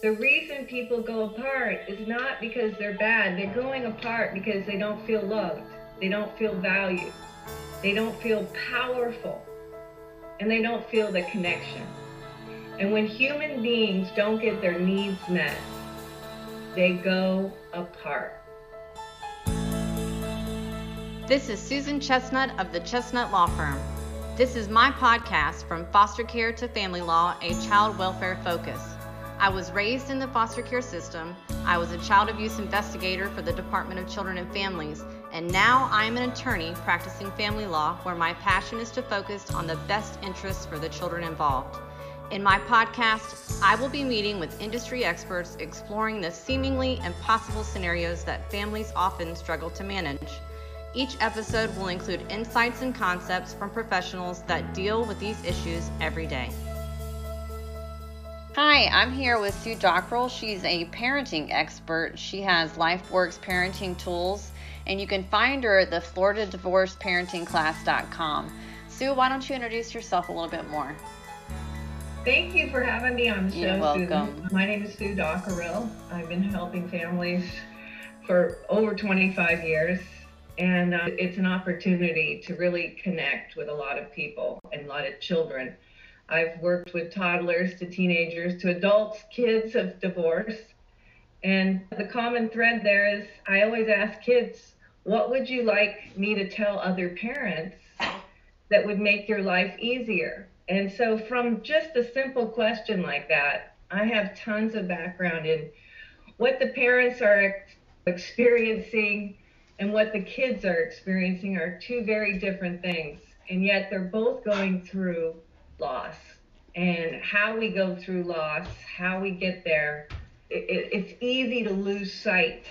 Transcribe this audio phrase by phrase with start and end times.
[0.00, 3.36] The reason people go apart is not because they're bad.
[3.36, 5.62] They're going apart because they don't feel loved.
[6.00, 7.12] They don't feel valued.
[7.82, 9.44] They don't feel powerful.
[10.38, 11.82] And they don't feel the connection.
[12.78, 15.58] And when human beings don't get their needs met,
[16.76, 18.40] they go apart.
[21.26, 23.80] This is Susan Chestnut of the Chestnut Law Firm.
[24.36, 28.94] This is my podcast from foster care to family law, a child welfare focus.
[29.40, 31.36] I was raised in the foster care system.
[31.64, 35.88] I was a child abuse investigator for the Department of Children and Families, and now
[35.92, 39.76] I am an attorney practicing family law where my passion is to focus on the
[39.86, 41.78] best interests for the children involved.
[42.32, 48.24] In my podcast, I will be meeting with industry experts exploring the seemingly impossible scenarios
[48.24, 50.32] that families often struggle to manage.
[50.94, 56.26] Each episode will include insights and concepts from professionals that deal with these issues every
[56.26, 56.50] day.
[58.60, 60.28] Hi, I'm here with Sue Dockrell.
[60.28, 62.18] She's a parenting expert.
[62.18, 64.50] She has LifeWorks parenting tools,
[64.88, 68.52] and you can find her at the Florida Divorce Parenting Class.com.
[68.88, 70.96] Sue, why don't you introduce yourself a little bit more?
[72.24, 73.58] Thank you for having me on the show.
[73.58, 74.34] You're welcome.
[74.34, 74.48] Susan.
[74.50, 75.88] My name is Sue Dockerell.
[76.10, 77.48] I've been helping families
[78.26, 80.00] for over 25 years,
[80.58, 84.88] and uh, it's an opportunity to really connect with a lot of people and a
[84.88, 85.76] lot of children
[86.28, 90.58] I've worked with toddlers to teenagers to adults, kids of divorce.
[91.42, 96.34] And the common thread there is I always ask kids, what would you like me
[96.34, 97.76] to tell other parents
[98.68, 100.48] that would make your life easier?
[100.68, 105.70] And so, from just a simple question like that, I have tons of background in
[106.36, 107.64] what the parents are
[108.06, 109.38] experiencing
[109.78, 113.20] and what the kids are experiencing are two very different things.
[113.48, 115.36] And yet, they're both going through
[115.78, 116.16] loss
[116.74, 120.08] and how we go through loss, how we get there.
[120.50, 122.66] It, it, it's easy to lose sight.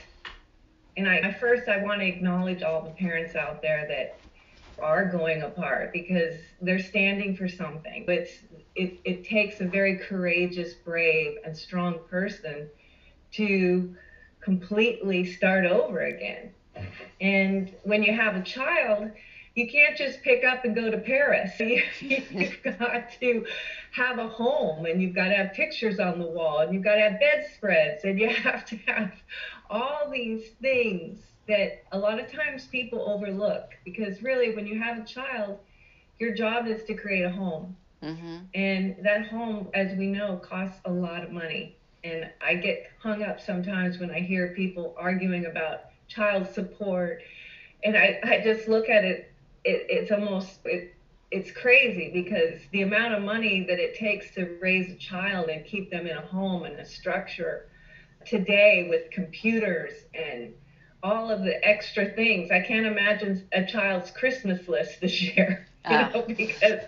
[0.96, 4.20] And I, first, I want to acknowledge all the parents out there that
[4.80, 8.06] are going apart because they're standing for something.
[8.08, 8.32] It's,
[8.76, 12.70] it, it takes a very courageous, brave, and strong person
[13.34, 13.96] to
[14.40, 16.52] completely start over again.
[17.20, 19.12] And when you have a child,
[19.58, 21.52] you can't just pick up and go to Paris.
[21.60, 21.82] You,
[22.62, 23.46] have got to
[23.92, 26.96] have a home and you've got to have pictures on the wall and you've got
[26.96, 29.12] to have bedspreads and you have to have
[29.72, 31.18] all these things
[31.48, 35.58] that a lot of times people overlook because really when you have a child,
[36.20, 37.76] your job is to create a home.
[38.04, 38.38] Mm-hmm.
[38.54, 41.76] And that home, as we know, costs a lot of money.
[42.04, 47.24] And I get hung up sometimes when I hear people arguing about child support.
[47.84, 49.34] And I, I just look at it
[49.68, 50.96] it, it's almost it,
[51.30, 55.66] it's crazy because the amount of money that it takes to raise a child and
[55.66, 57.68] keep them in a home and a structure
[58.26, 60.54] today with computers and
[61.04, 62.50] all of the extra things.
[62.50, 65.68] I can't imagine a child's Christmas list this year.
[65.90, 66.12] You ah.
[66.14, 66.82] know, because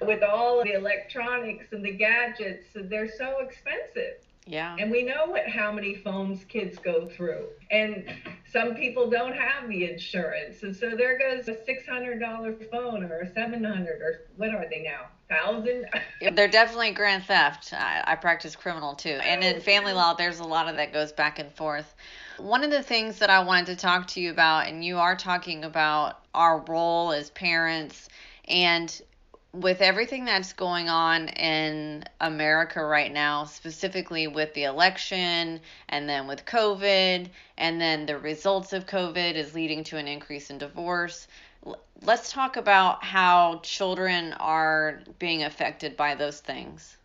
[0.00, 4.16] with all of the electronics and the gadgets, they're so expensive.
[4.46, 4.76] Yeah.
[4.78, 7.46] And we know what how many phones kids go through.
[7.70, 8.12] And
[8.50, 10.62] some people don't have the insurance.
[10.62, 15.06] And so there goes a $600 phone or a 700 or what are they now?
[15.28, 15.86] Thousand?
[16.34, 17.72] They're definitely grand theft.
[17.72, 19.18] I, I practice criminal too.
[19.22, 19.60] And in oh.
[19.60, 21.94] family law, there's a lot of that goes back and forth.
[22.38, 25.16] One of the things that I wanted to talk to you about, and you are
[25.16, 28.08] talking about our role as parents
[28.48, 29.00] and
[29.52, 36.26] with everything that's going on in America right now, specifically with the election and then
[36.26, 41.28] with COVID, and then the results of COVID is leading to an increase in divorce.
[42.00, 46.96] Let's talk about how children are being affected by those things.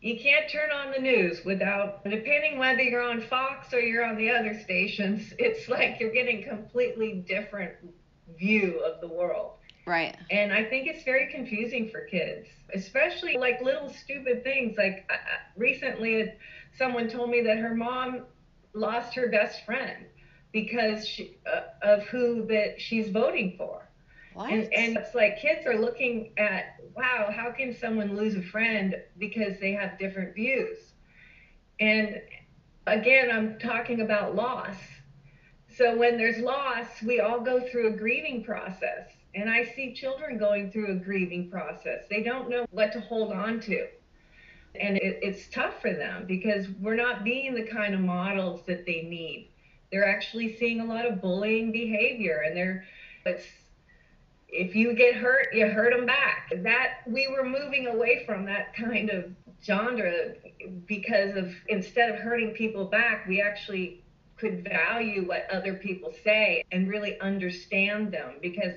[0.00, 4.16] You can't turn on the news without, depending whether you're on Fox or you're on
[4.16, 7.74] the other stations, it's like you're getting completely different
[8.38, 9.52] view of the world
[9.86, 10.16] Right.
[10.30, 14.76] And I think it's very confusing for kids, especially like little stupid things.
[14.78, 15.16] Like uh,
[15.56, 16.32] recently,
[16.76, 18.26] someone told me that her mom
[18.74, 20.06] lost her best friend
[20.52, 23.88] because she, uh, of who that she's voting for.
[24.34, 24.50] What?
[24.50, 28.94] And, and it's like kids are looking at, wow, how can someone lose a friend
[29.18, 30.78] because they have different views?
[31.80, 32.22] And
[32.86, 34.76] again, I'm talking about loss.
[35.76, 40.38] So when there's loss, we all go through a grieving process and I see children
[40.38, 42.04] going through a grieving process.
[42.10, 43.86] They don't know what to hold on to.
[44.78, 48.86] And it, it's tough for them because we're not being the kind of models that
[48.86, 49.50] they need.
[49.90, 52.84] They're actually seeing a lot of bullying behavior and they're
[53.24, 53.46] it's
[54.48, 56.52] if you get hurt, you hurt them back.
[56.58, 59.32] That we were moving away from that kind of
[59.64, 60.34] genre
[60.86, 64.04] because of instead of hurting people back, we actually
[64.36, 68.74] could value what other people say and really understand them because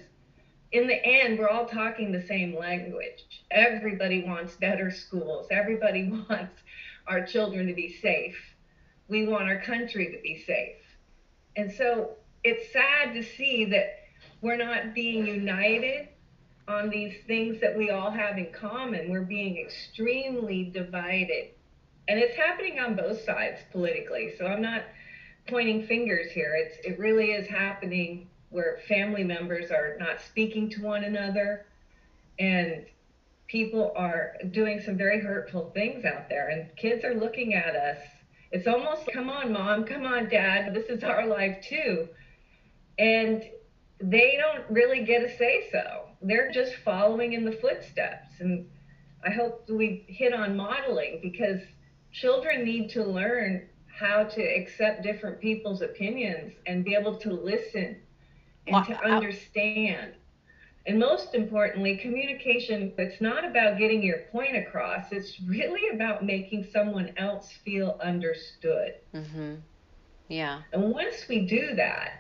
[0.72, 3.26] in the end we're all talking the same language.
[3.52, 5.48] Everybody wants better schools.
[5.52, 6.62] Everybody wants
[7.08, 8.38] our children to be safe.
[9.08, 10.78] We want our country to be safe.
[11.56, 12.12] And so
[12.44, 14.00] it's sad to see that
[14.42, 16.10] we're not being united
[16.68, 19.10] on these things that we all have in common.
[19.10, 21.50] We're being extremely divided.
[22.08, 24.34] And it's happening on both sides politically.
[24.38, 24.84] So I'm not
[25.48, 26.56] pointing fingers here.
[26.56, 31.66] It's it really is happening where family members are not speaking to one another
[32.40, 32.86] and
[33.48, 37.98] people are doing some very hurtful things out there and kids are looking at us.
[38.52, 42.08] It's almost come on mom, come on dad, this is our life too.
[42.98, 43.44] And
[44.00, 46.08] they don't really get a say so.
[46.22, 48.40] They're just following in the footsteps.
[48.40, 48.68] And
[49.26, 51.60] I hope we hit on modeling because
[52.14, 57.98] children need to learn how to accept different people's opinions and be able to listen
[58.68, 60.14] and to understand.
[60.88, 66.66] And most importantly, communication, it's not about getting your point across, it's really about making
[66.72, 68.94] someone else feel understood.
[69.14, 69.56] Mm-hmm.
[70.28, 70.62] Yeah.
[70.74, 72.12] And once we do that,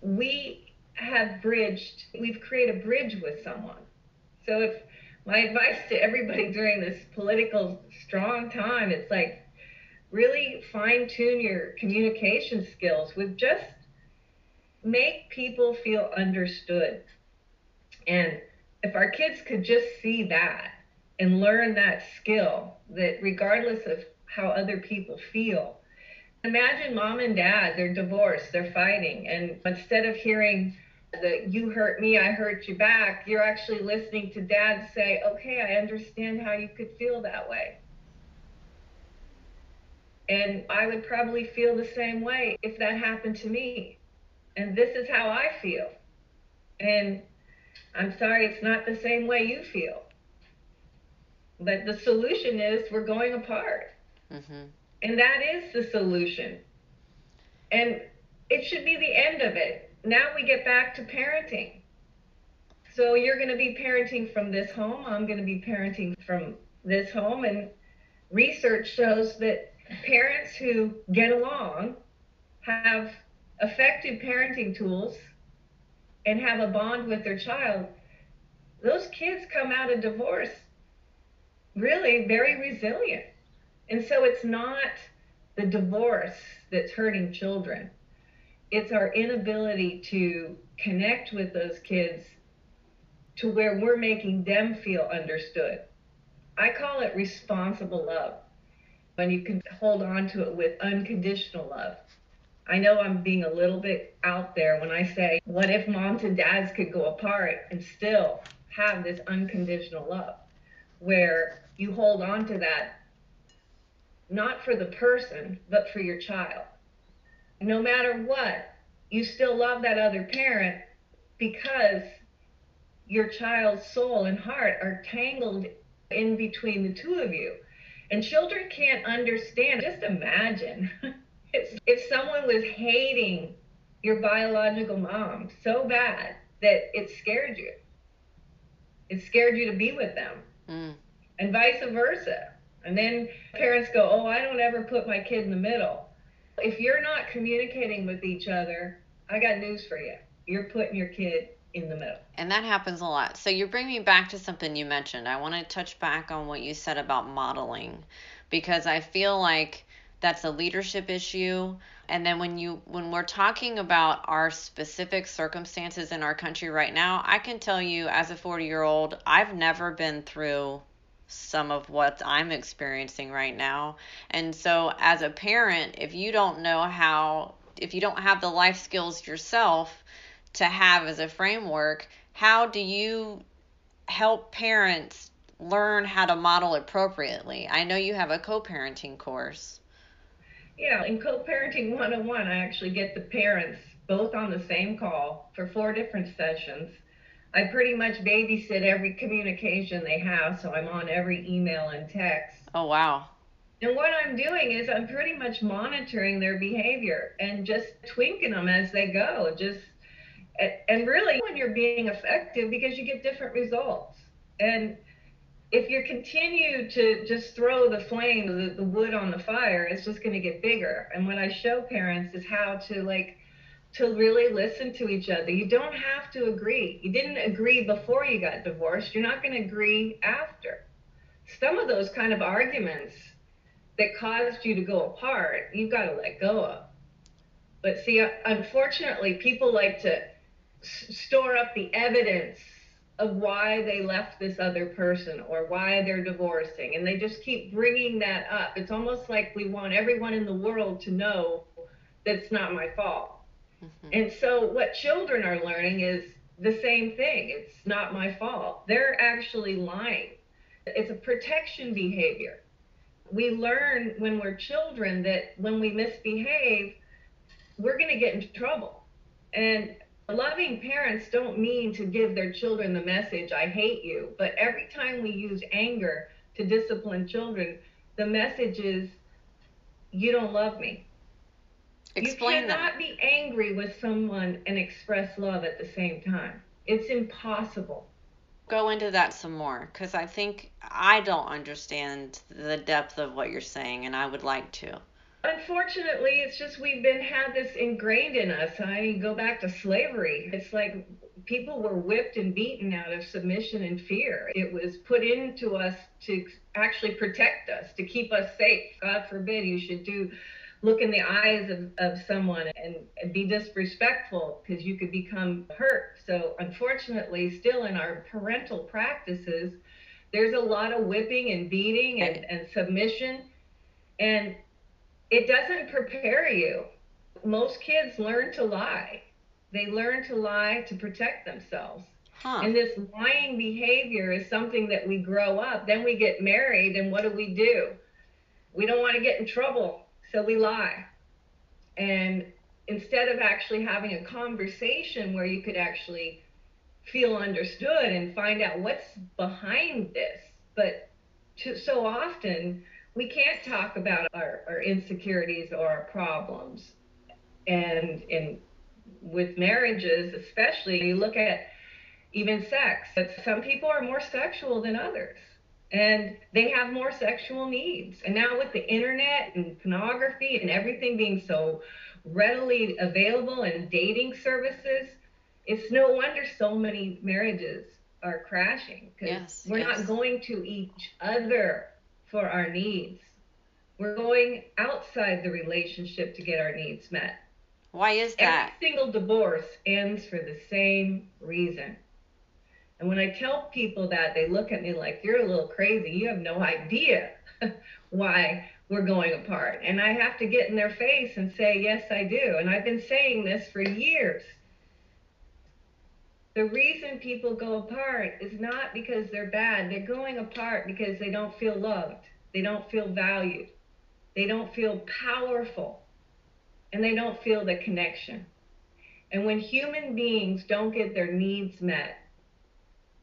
[0.00, 3.82] we have bridged, we've created a bridge with someone.
[4.46, 4.72] So if
[5.26, 9.42] my advice to everybody during this political strong time, it's like
[10.10, 13.64] really fine tune your communication skills with just
[14.84, 17.02] make people feel understood.
[18.06, 18.40] And
[18.82, 20.72] if our kids could just see that
[21.18, 25.78] and learn that skill, that regardless of how other people feel,
[26.44, 30.76] Imagine mom and dad, they're divorced, they're fighting, and instead of hearing
[31.22, 35.62] that you hurt me, I hurt you back, you're actually listening to dad say, okay,
[35.62, 37.78] I understand how you could feel that way.
[40.28, 43.98] And I would probably feel the same way if that happened to me.
[44.56, 45.88] And this is how I feel.
[46.80, 47.22] And
[47.94, 50.02] I'm sorry, it's not the same way you feel.
[51.60, 53.92] But the solution is we're going apart.
[54.32, 54.64] Mm-hmm.
[55.02, 56.58] And that is the solution.
[57.70, 58.00] And
[58.50, 59.92] it should be the end of it.
[60.04, 61.80] Now we get back to parenting.
[62.94, 65.04] So you're going to be parenting from this home.
[65.06, 66.54] I'm going to be parenting from
[66.84, 67.44] this home.
[67.44, 67.70] And
[68.30, 69.72] research shows that
[70.06, 71.96] parents who get along
[72.60, 73.12] have
[73.64, 75.16] effective parenting tools
[76.26, 77.86] and have a bond with their child.
[78.82, 80.50] Those kids come out of divorce
[81.76, 83.24] really very resilient.
[83.90, 84.78] And so it's not
[85.56, 86.36] the divorce
[86.70, 87.90] that's hurting children.
[88.70, 92.24] It's our inability to connect with those kids
[93.36, 95.80] to where we're making them feel understood.
[96.56, 98.34] I call it responsible love
[99.16, 101.96] when you can hold on to it with unconditional love.
[102.66, 106.22] I know I'm being a little bit out there when I say, what if moms
[106.22, 110.36] and dads could go apart and still have this unconditional love
[110.98, 113.00] where you hold on to that
[114.30, 116.64] not for the person, but for your child.
[117.60, 118.74] No matter what,
[119.10, 120.82] you still love that other parent
[121.38, 122.02] because
[123.06, 125.66] your child's soul and heart are tangled
[126.10, 127.54] in between the two of you.
[128.10, 129.82] And children can't understand.
[129.82, 130.90] Just imagine
[131.86, 133.54] if someone was hating
[134.02, 137.72] your biological mom so bad that it scared you.
[139.08, 140.38] It scared you to be with them.
[140.68, 140.94] Mm.
[141.38, 142.52] And vice versa.
[142.84, 146.08] And then parents go, Oh, I don't ever put my kid in the middle.
[146.58, 150.14] If you're not communicating with each other, I got news for you.
[150.46, 152.18] You're putting your kid in the middle.
[152.36, 153.36] And that happens a lot.
[153.36, 155.26] So you bring me back to something you mentioned.
[155.26, 158.04] I want to touch back on what you said about modeling
[158.50, 159.84] because I feel like
[160.24, 161.76] that's a leadership issue
[162.08, 166.94] and then when you when we're talking about our specific circumstances in our country right
[166.94, 170.80] now i can tell you as a 40 year old i've never been through
[171.26, 173.96] some of what I'm experiencing right now.
[174.30, 178.50] And so, as a parent, if you don't know how, if you don't have the
[178.50, 180.04] life skills yourself
[180.54, 183.42] to have as a framework, how do you
[184.06, 187.68] help parents learn how to model appropriately?
[187.68, 189.18] I know you have a co parenting
[190.76, 195.52] Yeah, in co parenting 101, I actually get the parents both on the same call
[195.54, 196.90] for four different sessions
[197.54, 202.58] I pretty much babysit every communication they have, so I'm on every email and text.
[202.74, 203.26] Oh, wow.
[203.80, 208.68] And what I'm doing is I'm pretty much monitoring their behavior and just twinking them
[208.68, 209.54] as they go.
[209.56, 209.80] Just
[210.88, 214.18] and really, when you're being effective, because you get different results.
[214.58, 214.96] And
[215.74, 220.04] if you continue to just throw the flame, the, the wood on the fire, it's
[220.04, 221.08] just going to get bigger.
[221.12, 223.34] And what I show parents is how to like
[223.94, 225.50] to really listen to each other.
[225.50, 227.00] You don't have to agree.
[227.02, 229.14] You didn't agree before you got divorced.
[229.14, 230.78] You're not going to agree after.
[231.60, 233.12] Some of those kind of arguments
[233.98, 236.84] that caused you to go apart, you've got to let go of.
[237.82, 240.20] But see, unfortunately, people like to
[240.82, 242.58] s- store up the evidence
[243.18, 246.96] of why they left this other person or why they're divorcing.
[246.96, 248.76] And they just keep bringing that up.
[248.76, 251.64] It's almost like we want everyone in the world to know
[252.26, 253.36] that it's not my fault.
[253.82, 254.08] Mm-hmm.
[254.12, 256.24] And so what children are learning is
[256.58, 257.50] the same thing.
[257.56, 258.86] It's not my fault.
[258.88, 260.30] They're actually lying.
[260.86, 262.60] It's a protection behavior.
[263.30, 266.94] We learn when we're children that when we misbehave,
[267.78, 269.04] we're going to get into trouble.
[269.52, 269.96] And
[270.32, 274.30] loving parents don't mean to give their children the message, I hate you.
[274.38, 277.78] But every time we use anger to discipline children,
[278.16, 279.10] the message is,
[280.12, 281.04] you don't love me.
[282.16, 282.98] Explain you cannot that.
[282.98, 286.62] be angry with someone and express love at the same time.
[286.86, 288.06] It's impossible.
[288.68, 293.50] Go into that some more because I think I don't understand the depth of what
[293.50, 295.00] you're saying, and I would like to.
[295.44, 298.80] Unfortunately, it's just we've been had this ingrained in us.
[298.80, 300.48] I go back to slavery.
[300.50, 301.06] It's like
[301.44, 304.50] people were whipped and beaten out of submission and fear.
[304.54, 305.96] It was put into us
[306.26, 308.84] to actually protect us, to keep us safe.
[309.02, 310.30] God forbid you should do
[310.80, 315.66] look in the eyes of, of someone and, and be disrespectful because you could become
[315.76, 316.16] hurt.
[316.26, 319.74] So, unfortunately, still in our parental practices,
[320.32, 323.42] there's a lot of whipping and beating and, and submission.
[324.18, 324.56] And
[325.30, 326.84] it doesn't prepare you.
[327.44, 329.22] Most kids learn to lie,
[329.72, 332.04] they learn to lie to protect themselves.
[332.32, 332.60] Huh.
[332.62, 335.86] And this lying behavior is something that we grow up.
[335.86, 337.90] Then we get married, and what do we do?
[338.72, 341.06] We don't want to get in trouble so we lie.
[341.96, 342.44] And
[342.88, 346.42] instead of actually having a conversation where you could actually
[347.04, 350.40] feel understood and find out what's behind this,
[350.74, 351.10] but
[351.58, 352.82] to, so often
[353.14, 356.92] we can't talk about our, our insecurities or our problems.
[357.66, 358.58] And in
[359.20, 361.68] with marriages, especially, you look at
[362.32, 363.08] even sex.
[363.44, 365.38] Some people are more sexual than others
[365.94, 368.18] and they have more sexual needs.
[368.26, 371.82] And now with the internet and pornography and everything being so
[372.24, 375.08] readily available and dating services,
[375.66, 377.86] it's no wonder so many marriages
[378.22, 379.98] are crashing because yes, we're yes.
[379.98, 381.86] not going to each other
[382.34, 383.20] for our needs.
[383.98, 387.36] We're going outside the relationship to get our needs met.
[387.92, 388.72] Why is that?
[388.74, 391.96] Every single divorce ends for the same reason
[393.00, 396.10] and when I tell people that, they look at me like, you're a little crazy.
[396.10, 397.32] You have no idea
[398.10, 399.80] why we're going apart.
[399.84, 402.56] And I have to get in their face and say, yes, I do.
[402.58, 404.42] And I've been saying this for years.
[406.54, 409.90] The reason people go apart is not because they're bad.
[409.90, 412.24] They're going apart because they don't feel loved.
[412.52, 413.68] They don't feel valued.
[414.36, 416.02] They don't feel powerful.
[416.92, 418.46] And they don't feel the connection.
[419.32, 422.18] And when human beings don't get their needs met,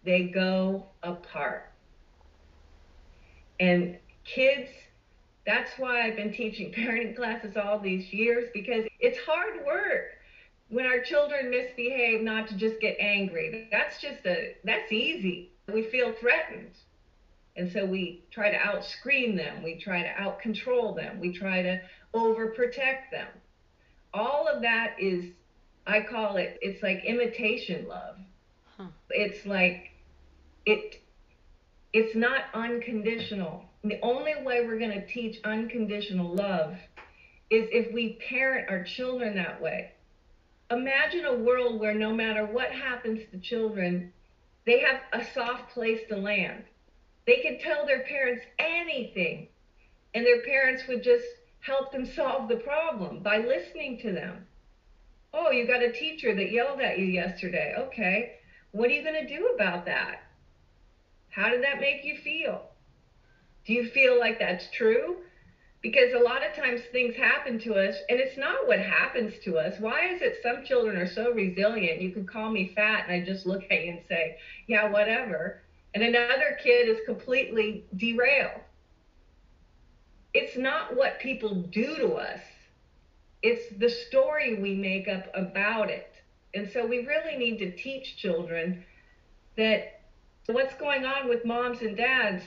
[0.03, 1.71] they go apart.
[3.61, 4.69] And kids,
[5.45, 10.15] that's why I've been teaching parenting classes all these years because it's hard work
[10.71, 13.67] when our children misbehave not to just get angry.
[13.71, 15.51] That's just a that's easy.
[15.71, 16.71] We feel threatened.
[17.57, 21.81] And so we try to outscream them, we try to outcontrol them, we try to
[22.15, 23.27] overprotect them.
[24.13, 25.25] All of that is
[25.85, 28.15] I call it it's like imitation love.
[28.77, 28.87] Huh.
[29.09, 29.91] It's like
[30.65, 31.01] it
[31.91, 33.65] it's not unconditional.
[33.83, 36.75] The only way we're going to teach unconditional love
[37.49, 39.91] is if we parent our children that way.
[40.71, 44.13] Imagine a world where no matter what happens to children,
[44.65, 46.63] they have a soft place to land.
[47.27, 49.49] They can tell their parents anything,
[50.13, 51.25] and their parents would just
[51.59, 54.45] help them solve the problem by listening to them.
[55.33, 57.73] Oh, you got a teacher that yelled at you yesterday.
[57.77, 58.35] Okay,
[58.71, 60.23] what are you going to do about that?
[61.29, 62.61] How did that make you feel?
[63.65, 65.17] Do you feel like that's true?
[65.81, 69.57] Because a lot of times things happen to us and it's not what happens to
[69.57, 69.79] us.
[69.79, 72.01] Why is it some children are so resilient?
[72.01, 74.35] You can call me fat and I just look at you and say,
[74.67, 75.61] yeah, whatever.
[75.93, 78.61] And another kid is completely derailed.
[80.33, 82.41] It's not what people do to us,
[83.41, 86.07] it's the story we make up about it.
[86.53, 88.83] And so we really need to teach children
[89.57, 90.01] that
[90.47, 92.43] what's going on with moms and dads,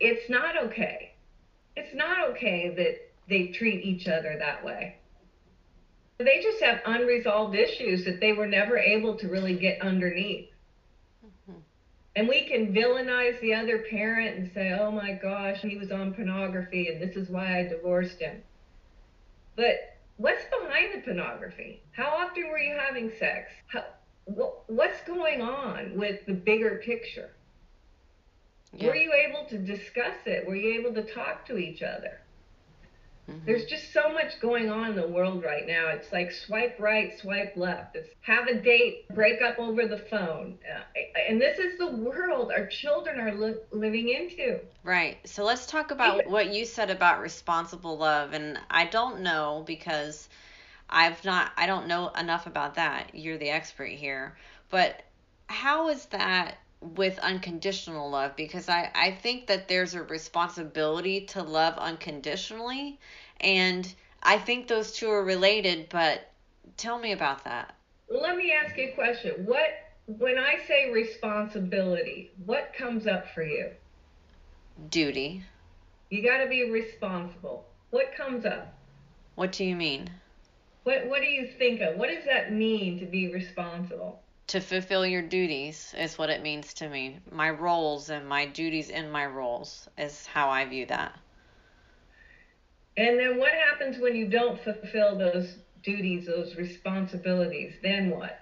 [0.00, 1.15] it's not okay.
[1.76, 4.96] It's not okay that they treat each other that way.
[6.18, 10.48] They just have unresolved issues that they were never able to really get underneath.
[11.24, 11.58] Mm-hmm.
[12.16, 16.14] And we can villainize the other parent and say, oh my gosh, he was on
[16.14, 18.42] pornography and this is why I divorced him.
[19.56, 21.82] But what's behind the pornography?
[21.92, 23.50] How often were you having sex?
[23.66, 23.84] How,
[24.24, 27.30] what, what's going on with the bigger picture?
[28.78, 28.88] Yeah.
[28.88, 30.46] Were you able to discuss it?
[30.46, 32.20] Were you able to talk to each other?
[33.30, 33.44] Mm-hmm.
[33.44, 35.88] There's just so much going on in the world right now.
[35.88, 37.96] It's like swipe right, swipe left.
[37.96, 40.58] It's have a date, break up over the phone.
[40.64, 40.82] Uh,
[41.28, 44.60] and this is the world our children are li- living into.
[44.84, 45.18] Right.
[45.24, 48.32] So let's talk about what you said about responsible love.
[48.32, 50.28] And I don't know because
[50.88, 53.10] I've not, I don't know enough about that.
[53.12, 54.36] You're the expert here.
[54.70, 55.02] But
[55.48, 56.58] how is that
[56.94, 62.98] with unconditional love because I, I think that there's a responsibility to love unconditionally
[63.40, 66.30] and I think those two are related, but
[66.76, 67.74] tell me about that.
[68.10, 69.44] Let me ask you a question.
[69.44, 69.68] What
[70.06, 73.70] when I say responsibility, what comes up for you?
[74.90, 75.42] Duty.
[76.10, 77.66] You got to be responsible.
[77.90, 78.72] What comes up?
[79.34, 80.10] What do you mean?
[80.84, 81.96] What what do you think of?
[81.96, 84.22] What does that mean to be responsible?
[84.48, 87.18] To fulfill your duties is what it means to me.
[87.30, 91.18] My roles and my duties in my roles is how I view that.
[92.96, 97.74] And then what happens when you don't fulfill those duties, those responsibilities?
[97.82, 98.40] Then what?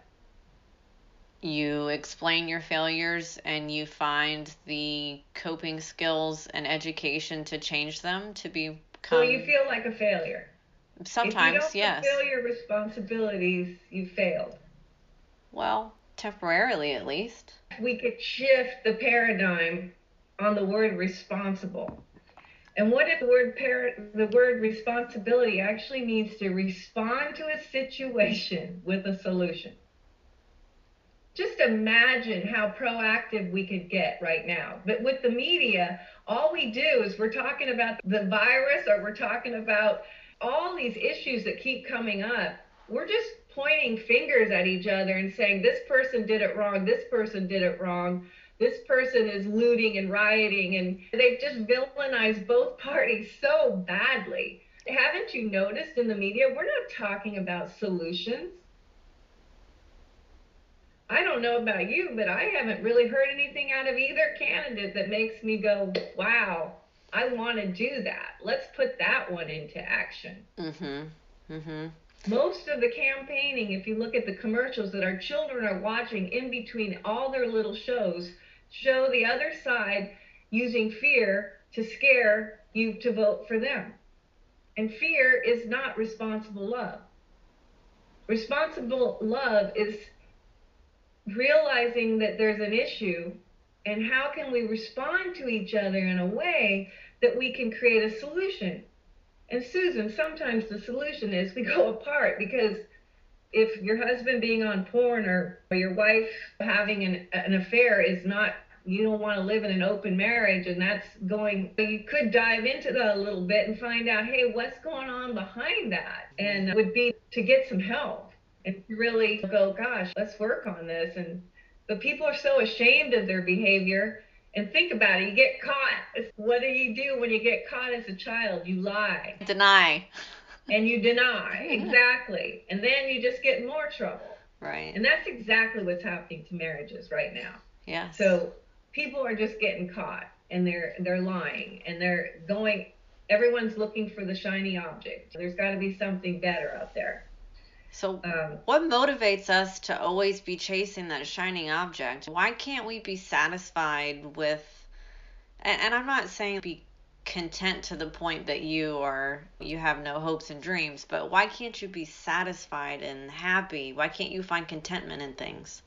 [1.43, 8.33] You explain your failures and you find the coping skills and education to change them
[8.35, 8.79] to become.
[9.11, 10.49] So you feel like a failure.
[11.05, 12.07] Sometimes, if you don't yes.
[12.07, 14.57] fulfill your responsibilities, you failed.
[15.55, 17.55] Well, temporarily at least.
[17.81, 19.93] We could shift the paradigm
[20.41, 22.03] on the word responsible.
[22.77, 27.63] And what if the word par- the word responsibility actually means to respond to a
[27.71, 29.75] situation with a solution?
[31.35, 34.81] Just imagine how proactive we could get right now.
[34.87, 39.17] But with the media, all we do is we're talking about the virus or we're
[39.17, 40.03] talking about
[40.41, 42.57] all these issues that keep coming up.
[42.89, 47.05] We're just pointing fingers at each other and saying, this person did it wrong, this
[47.11, 48.27] person did it wrong,
[48.59, 50.77] this person is looting and rioting.
[50.77, 54.63] And they've just villainized both parties so badly.
[54.87, 58.53] Haven't you noticed in the media, we're not talking about solutions?
[61.09, 64.95] I don't know about you, but I haven't really heard anything out of either candidate
[64.95, 66.73] that makes me go, wow,
[67.13, 68.37] I want to do that.
[68.43, 70.45] Let's put that one into action.
[70.59, 71.09] Mhm.
[71.51, 71.93] Mhm.
[72.27, 76.29] Most of the campaigning, if you look at the commercials that our children are watching
[76.29, 78.31] in between all their little shows,
[78.71, 80.17] show the other side
[80.49, 83.93] using fear to scare you to vote for them.
[84.79, 87.01] And fear is not responsible love.
[88.27, 89.99] Responsible love is
[91.27, 93.33] realizing that there's an issue
[93.85, 98.03] and how can we respond to each other in a way that we can create
[98.03, 98.83] a solution
[99.51, 102.79] and Susan, sometimes the solution is we go apart because
[103.53, 106.29] if your husband being on porn or, your wife
[106.61, 108.55] having an, an affair is not
[108.87, 112.65] you don't want to live in an open marriage and that's going you could dive
[112.65, 116.29] into that a little bit and find out hey what's going on behind that?
[116.39, 118.31] And would be to get some help.
[118.67, 121.17] And really go gosh let's work on this.
[121.17, 121.43] And
[121.89, 124.24] but people are so ashamed of their behavior
[124.57, 125.29] and think about it.
[125.29, 126.27] You get caught.
[126.37, 128.67] What do you do when you get caught as a child?
[128.67, 129.35] You lie.
[129.47, 130.07] Deny.
[130.71, 131.67] And you deny.
[131.71, 132.65] exactly.
[132.71, 134.37] And then you just get more trouble.
[134.61, 134.95] Right.
[134.95, 137.57] And that's exactly what's happening to marriages right now.
[137.87, 138.11] Yeah.
[138.13, 138.53] So
[138.93, 142.87] people are just getting caught and they're they're lying and they're going
[143.29, 145.35] everyone's looking for the shiny object.
[145.35, 147.27] There's got to be something better out there.
[147.95, 152.27] So, um, what motivates us to always be chasing that shining object?
[152.27, 154.89] Why can't we be satisfied with,
[155.61, 156.83] and, and I'm not saying be
[157.25, 161.47] content to the point that you are you have no hopes and dreams but why
[161.47, 163.93] can't you be satisfied and happy?
[163.93, 165.83] Why can't you find contentment in things?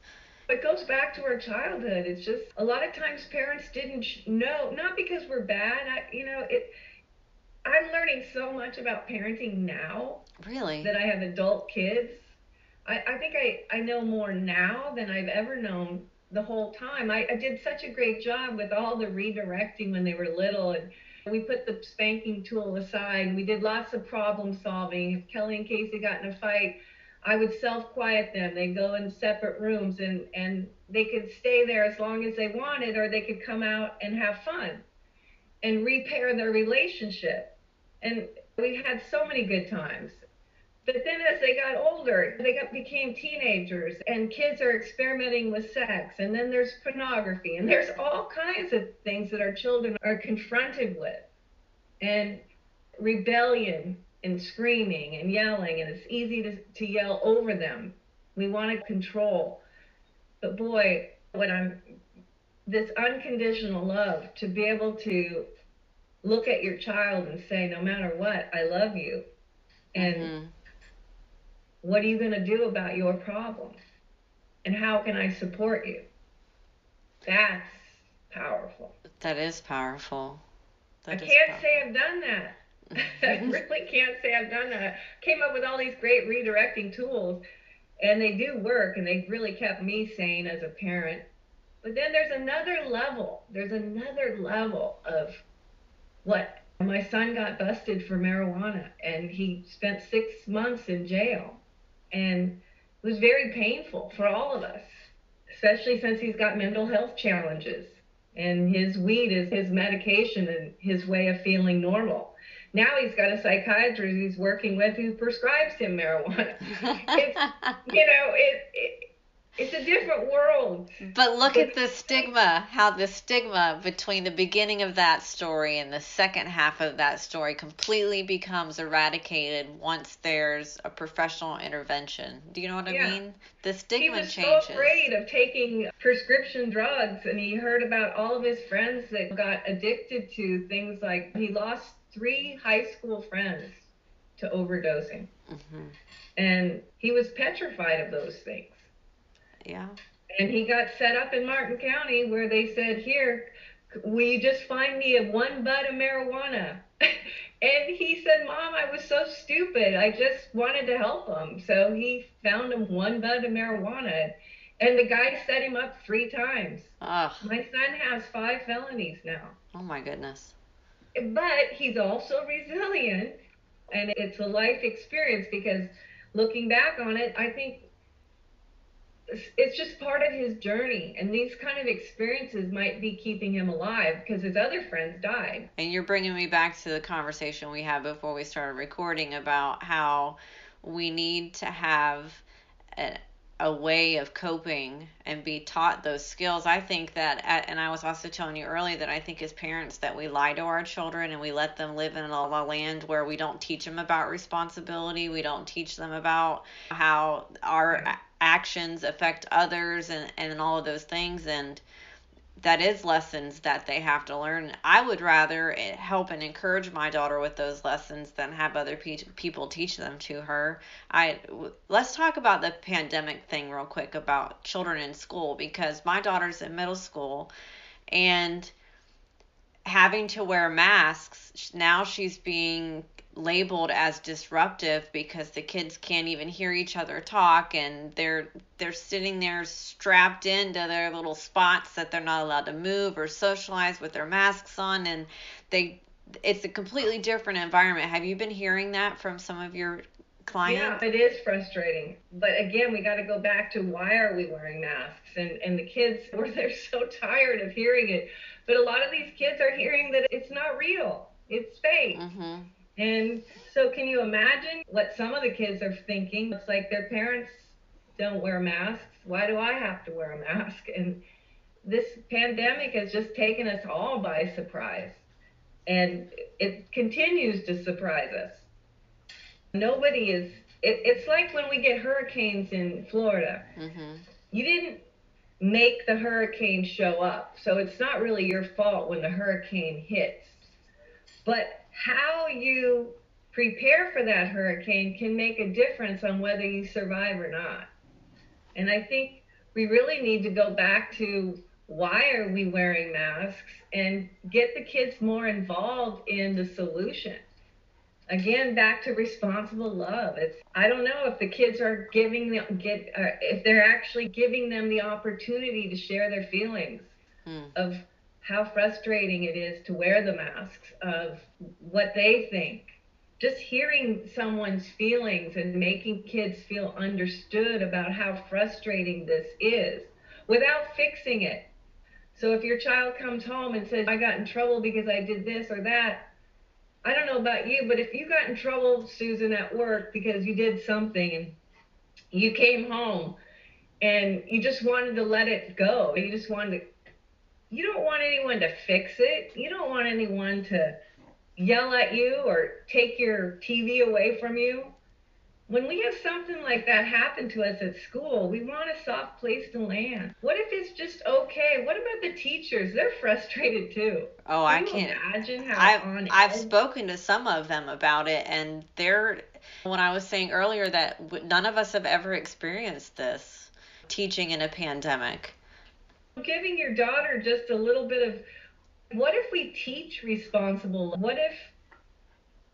[0.48, 2.06] It goes back to our childhood.
[2.06, 6.26] It's just a lot of times parents didn't know not because we're bad I, you
[6.26, 6.72] know it
[7.68, 10.22] I'm learning so much about parenting now.
[10.46, 10.84] Really?
[10.84, 12.12] That I have adult kids.
[12.86, 17.10] I, I think I, I know more now than I've ever known the whole time.
[17.12, 20.72] I, I did such a great job with all the redirecting when they were little
[20.72, 20.92] and
[21.32, 23.36] we put the spanking tool aside.
[23.36, 25.12] We did lots of problem solving.
[25.12, 26.78] If Kelly and Casey got in a fight,
[27.24, 28.56] I would self quiet them.
[28.56, 32.48] They'd go in separate rooms and, and they could stay there as long as they
[32.48, 34.84] wanted, or they could come out and have fun
[35.64, 37.57] and repair their relationship.
[38.02, 40.12] And we had so many good times.
[40.86, 45.72] But then as they got older, they got, became teenagers and kids are experimenting with
[45.74, 46.16] sex.
[46.18, 50.98] And then there's pornography and there's all kinds of things that our children are confronted
[50.98, 51.20] with.
[52.02, 52.40] And
[53.00, 57.94] rebellion and screaming and yelling, and it's easy to, to yell over them.
[58.36, 59.62] We want to control.
[60.42, 61.82] But boy, when I'm
[62.66, 65.46] this unconditional love, to be able to
[66.24, 69.24] look at your child and say, no matter what, I love you.
[69.96, 70.46] And mm-hmm.
[71.82, 73.72] what are you going to do about your problem?
[74.66, 76.02] And how can I support you?
[77.26, 77.64] That's
[78.32, 78.94] powerful.
[79.22, 80.40] That is powerful.
[81.06, 81.62] That I can't powerful.
[81.62, 82.58] say I've done that.
[83.24, 84.98] I really can't say I've done that.
[85.22, 87.44] Came up with all these great redirecting tools,
[88.02, 91.24] and they do work, and they really kept me sane as a parent.
[91.82, 93.44] But then there's another level.
[93.50, 95.34] There's another level of
[96.28, 101.56] what my son got busted for marijuana, and he spent six months in jail,
[102.12, 102.62] and
[103.02, 104.82] it was very painful for all of us,
[105.54, 107.88] especially since he's got mental health challenges,
[108.36, 112.36] and his weed is his medication and his way of feeling normal
[112.74, 116.56] now he's got a psychiatrist he's working with who prescribes him marijuana.
[116.62, 117.40] it's,
[117.88, 119.07] you know, it, it
[119.58, 120.90] it's a different world.
[121.16, 125.92] But look at the stigma, how the stigma between the beginning of that story and
[125.92, 132.42] the second half of that story completely becomes eradicated once there's a professional intervention.
[132.54, 133.08] Do you know what yeah.
[133.08, 133.34] I mean?
[133.64, 134.36] The stigma changes.
[134.36, 138.60] He was so afraid of taking prescription drugs and he heard about all of his
[138.70, 143.66] friends that got addicted to things like he lost three high school friends
[144.38, 145.28] to overdosing.
[145.52, 145.88] Mm-hmm.
[146.38, 148.72] And he was petrified of those things.
[149.68, 149.88] Yeah.
[150.40, 153.46] And he got set up in Martin County where they said, Here,
[154.04, 156.78] will you just find me a one bud of marijuana?
[157.02, 159.96] and he said, Mom, I was so stupid.
[159.96, 161.60] I just wanted to help him.
[161.60, 164.32] So he found him one bud of marijuana.
[164.80, 166.82] And the guy set him up three times.
[167.02, 167.32] Ugh.
[167.44, 169.50] My son has five felonies now.
[169.74, 170.54] Oh my goodness
[171.34, 173.32] but he's also resilient
[173.94, 175.88] and it's a life experience because
[176.34, 177.82] looking back on it i think
[179.58, 183.70] it's just part of his journey and these kind of experiences might be keeping him
[183.70, 187.84] alive because his other friends died and you're bringing me back to the conversation we
[187.84, 190.38] had before we started recording about how
[190.84, 192.34] we need to have
[192.98, 193.18] a,
[193.60, 196.66] a way of coping and be taught those skills.
[196.66, 199.98] I think that, and I was also telling you earlier that I think as parents
[199.98, 203.26] that we lie to our children and we let them live in a land where
[203.26, 205.30] we don't teach them about responsibility.
[205.30, 208.04] We don't teach them about how our
[208.42, 211.48] actions affect others and, and all of those things.
[211.48, 211.80] And
[212.62, 214.76] that is lessons that they have to learn.
[214.84, 219.26] I would rather help and encourage my daughter with those lessons than have other pe-
[219.36, 220.82] people teach them to her.
[221.12, 221.40] I
[221.88, 226.62] let's talk about the pandemic thing real quick about children in school because my daughter's
[226.62, 227.52] in middle school
[228.10, 228.70] and
[229.86, 233.06] having to wear masks now she's being
[233.38, 238.92] labeled as disruptive because the kids can't even hear each other talk and they're they're
[238.92, 244.02] sitting there strapped into their little spots that they're not allowed to move or socialize
[244.02, 245.26] with their masks on and
[245.70, 246.02] they
[246.44, 248.10] it's a completely different environment.
[248.10, 250.02] Have you been hearing that from some of your
[250.46, 251.02] clients?
[251.02, 252.18] Yeah, it is frustrating.
[252.34, 255.30] But again, we got to go back to why are we wearing masks?
[255.36, 258.30] And and the kids were they're so tired of hearing it.
[258.66, 261.30] But a lot of these kids are hearing that it's not real.
[261.50, 262.20] It's fake.
[262.20, 262.56] Mm-hmm.
[262.98, 266.52] And so, can you imagine what some of the kids are thinking?
[266.54, 267.52] It's like their parents
[268.18, 269.06] don't wear masks.
[269.24, 270.84] Why do I have to wear a mask?
[270.96, 271.22] And
[271.86, 275.12] this pandemic has just taken us all by surprise.
[275.88, 276.30] And
[276.60, 278.52] it continues to surprise us.
[279.74, 283.64] Nobody is, it, it's like when we get hurricanes in Florida.
[283.80, 284.16] Mm-hmm.
[284.52, 285.00] You didn't
[285.62, 287.56] make the hurricane show up.
[287.64, 290.46] So it's not really your fault when the hurricane hits.
[291.46, 293.08] But how you
[293.52, 297.86] prepare for that hurricane can make a difference on whether you survive or not.
[298.76, 301.58] And I think we really need to go back to
[301.88, 303.62] why are we wearing masks
[303.94, 307.38] and get the kids more involved in the solution.
[308.30, 310.36] Again, back to responsible love.
[310.38, 314.28] It's I don't know if the kids are giving them get uh, if they're actually
[314.28, 317.02] giving them the opportunity to share their feelings
[317.46, 317.64] hmm.
[317.78, 317.96] of
[318.48, 321.38] how frustrating it is to wear the masks, of
[321.80, 322.82] what they think,
[323.40, 330.02] just hearing someone's feelings and making kids feel understood about how frustrating this is
[330.48, 331.68] without fixing it.
[332.34, 335.44] So if your child comes home and says, I got in trouble because I did
[335.44, 336.20] this or that,
[337.04, 340.46] I don't know about you, but if you got in trouble, Susan, at work because
[340.46, 341.52] you did something and
[342.32, 343.36] you came home
[344.02, 346.86] and you just wanted to let it go, you just wanted to,
[347.70, 349.52] you don't want anyone to fix it.
[349.56, 350.98] You don't want anyone to
[351.58, 354.86] yell at you or take your TV away from you.
[355.68, 359.42] When we have something like that happen to us at school, we want a soft
[359.42, 360.34] place to land.
[360.40, 361.84] What if it's just okay?
[361.84, 362.94] What about the teachers?
[362.94, 364.28] They're frustrated too.
[364.46, 368.86] Oh, I can't imagine how I've, I've spoken to some of them about it, and
[368.96, 369.42] they're
[369.84, 373.70] when I was saying earlier that none of us have ever experienced this
[374.08, 375.54] teaching in a pandemic.
[376.44, 378.40] Giving your daughter just a little bit of
[379.18, 381.16] what if we teach responsible?
[381.18, 381.54] What if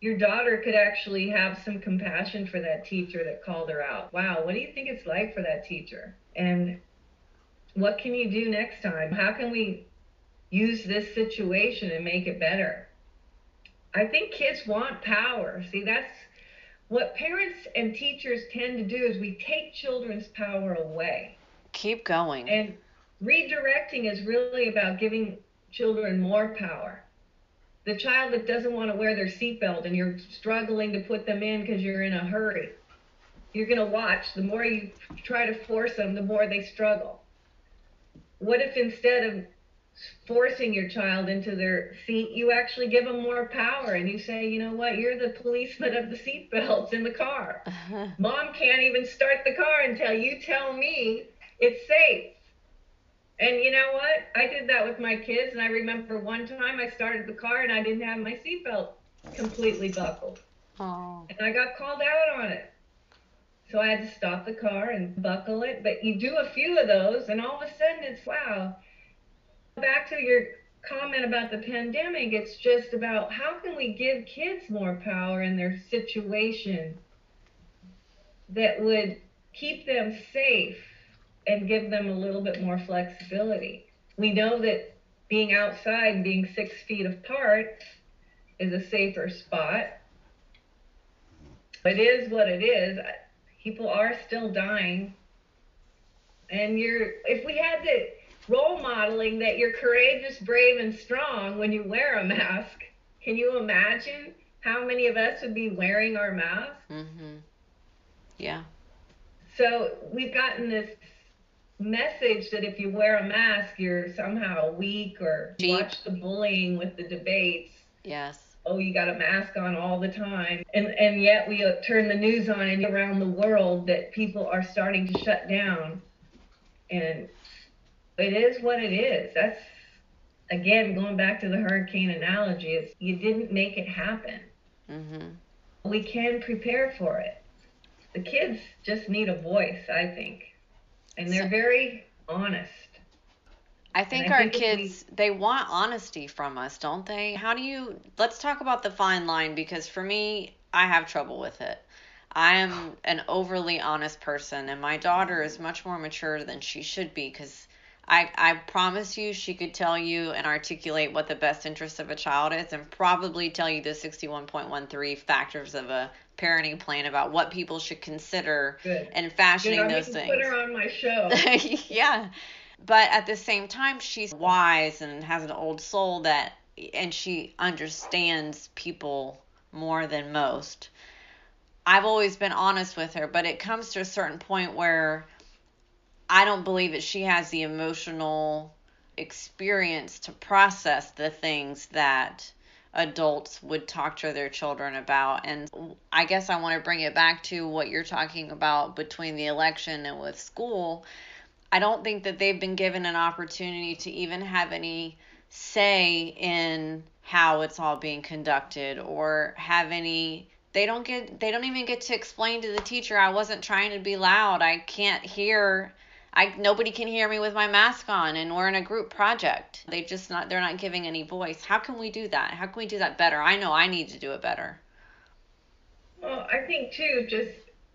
[0.01, 4.11] your daughter could actually have some compassion for that teacher that called her out?
[4.11, 6.15] Wow, what do you think it's like for that teacher?
[6.35, 6.79] And
[7.75, 9.11] what can you do next time?
[9.11, 9.85] How can we
[10.49, 12.87] use this situation and make it better?
[13.95, 15.63] I think kids want power.
[15.71, 16.11] See, that's
[16.89, 21.37] what parents and teachers tend to do is we take children's power away.
[21.71, 22.49] Keep going.
[22.49, 22.75] And
[23.23, 25.37] redirecting is really about giving
[25.71, 27.03] children more power.
[27.85, 31.43] The child that doesn't want to wear their seatbelt and you're struggling to put them
[31.43, 32.69] in because you're in a hurry,
[33.53, 34.33] you're going to watch.
[34.35, 34.91] The more you
[35.23, 37.21] try to force them, the more they struggle.
[38.39, 39.45] What if instead of
[40.27, 44.47] forcing your child into their seat, you actually give them more power and you say,
[44.47, 47.61] you know what, you're the policeman of the seatbelts in the car.
[47.65, 48.07] Uh-huh.
[48.17, 51.23] Mom can't even start the car until you tell me
[51.59, 52.32] it's safe.
[53.39, 54.27] And you know what?
[54.35, 57.61] I did that with my kids, and I remember one time I started the car
[57.61, 58.89] and I didn't have my seatbelt
[59.33, 60.39] completely buckled.
[60.79, 61.25] Oh.
[61.29, 62.71] And I got called out on it.
[63.71, 65.81] So I had to stop the car and buckle it.
[65.83, 68.75] But you do a few of those, and all of a sudden it's wow.
[69.75, 70.43] Back to your
[70.87, 75.57] comment about the pandemic, it's just about how can we give kids more power in
[75.57, 76.97] their situation
[78.49, 79.17] that would
[79.53, 80.77] keep them safe
[81.47, 83.85] and give them a little bit more flexibility.
[84.17, 84.95] We know that
[85.27, 87.83] being outside being six feet apart
[88.59, 89.85] is a safer spot.
[91.81, 92.99] But it is what it is.
[93.61, 95.13] People are still dying.
[96.49, 98.09] And you're, if we had the
[98.47, 102.83] role modeling that you're courageous, brave, and strong when you wear a mask,
[103.23, 106.75] can you imagine how many of us would be wearing our masks?
[106.89, 107.37] Mm-hmm.
[108.37, 108.63] Yeah.
[109.57, 110.89] So we've gotten this
[111.79, 116.95] message that if you wear a mask, you're somehow weak or watch the bullying with
[116.95, 117.71] the debates.
[118.03, 118.39] Yes.
[118.65, 122.15] Oh, you got a mask on all the time, and and yet we turn the
[122.15, 126.01] news on and around the world that people are starting to shut down,
[126.89, 127.27] and
[128.17, 129.33] it is what it is.
[129.35, 129.59] That's
[130.49, 132.67] again going back to the hurricane analogy.
[132.67, 134.39] Is you didn't make it happen.
[134.89, 135.89] Mm-hmm.
[135.89, 137.43] We can prepare for it.
[138.13, 140.52] The kids just need a voice, I think
[141.17, 142.71] and they're very honest.
[143.95, 145.15] I think I our think kids we...
[145.15, 147.35] they want honesty from us, don't they?
[147.35, 151.39] How do you Let's talk about the fine line because for me, I have trouble
[151.39, 151.79] with it.
[152.31, 156.81] I am an overly honest person and my daughter is much more mature than she
[156.81, 157.67] should be cuz
[158.07, 162.09] I, I promise you she could tell you and articulate what the best interest of
[162.09, 167.31] a child is and probably tell you the 61.13 factors of a parenting plan about
[167.31, 169.07] what people should consider Good.
[169.13, 169.91] and fashioning Good.
[169.91, 170.29] those things.
[170.29, 171.29] Put her on my show.
[171.87, 172.29] yeah.
[172.85, 176.53] But at the same time she's wise and has an old soul that
[176.93, 180.89] and she understands people more than most.
[181.85, 185.25] I've always been honest with her, but it comes to a certain point where
[186.35, 188.73] I don't believe that she has the emotional
[189.17, 192.51] experience to process the things that
[192.91, 195.45] adults would talk to their children about.
[195.45, 195.69] And
[196.11, 199.45] I guess I want to bring it back to what you're talking about between the
[199.45, 201.05] election and with school.
[201.71, 205.19] I don't think that they've been given an opportunity to even have any
[205.49, 211.65] say in how it's all being conducted or have any they don't get they don't
[211.65, 214.63] even get to explain to the teacher I wasn't trying to be loud.
[214.63, 215.93] I can't hear
[216.33, 219.85] I nobody can hear me with my mask on and we're in a group project.
[219.87, 221.63] They just not they're not giving any voice.
[221.63, 222.51] How can we do that?
[222.51, 223.41] How can we do that better?
[223.41, 224.79] I know I need to do it better.
[226.21, 227.51] Well, I think too just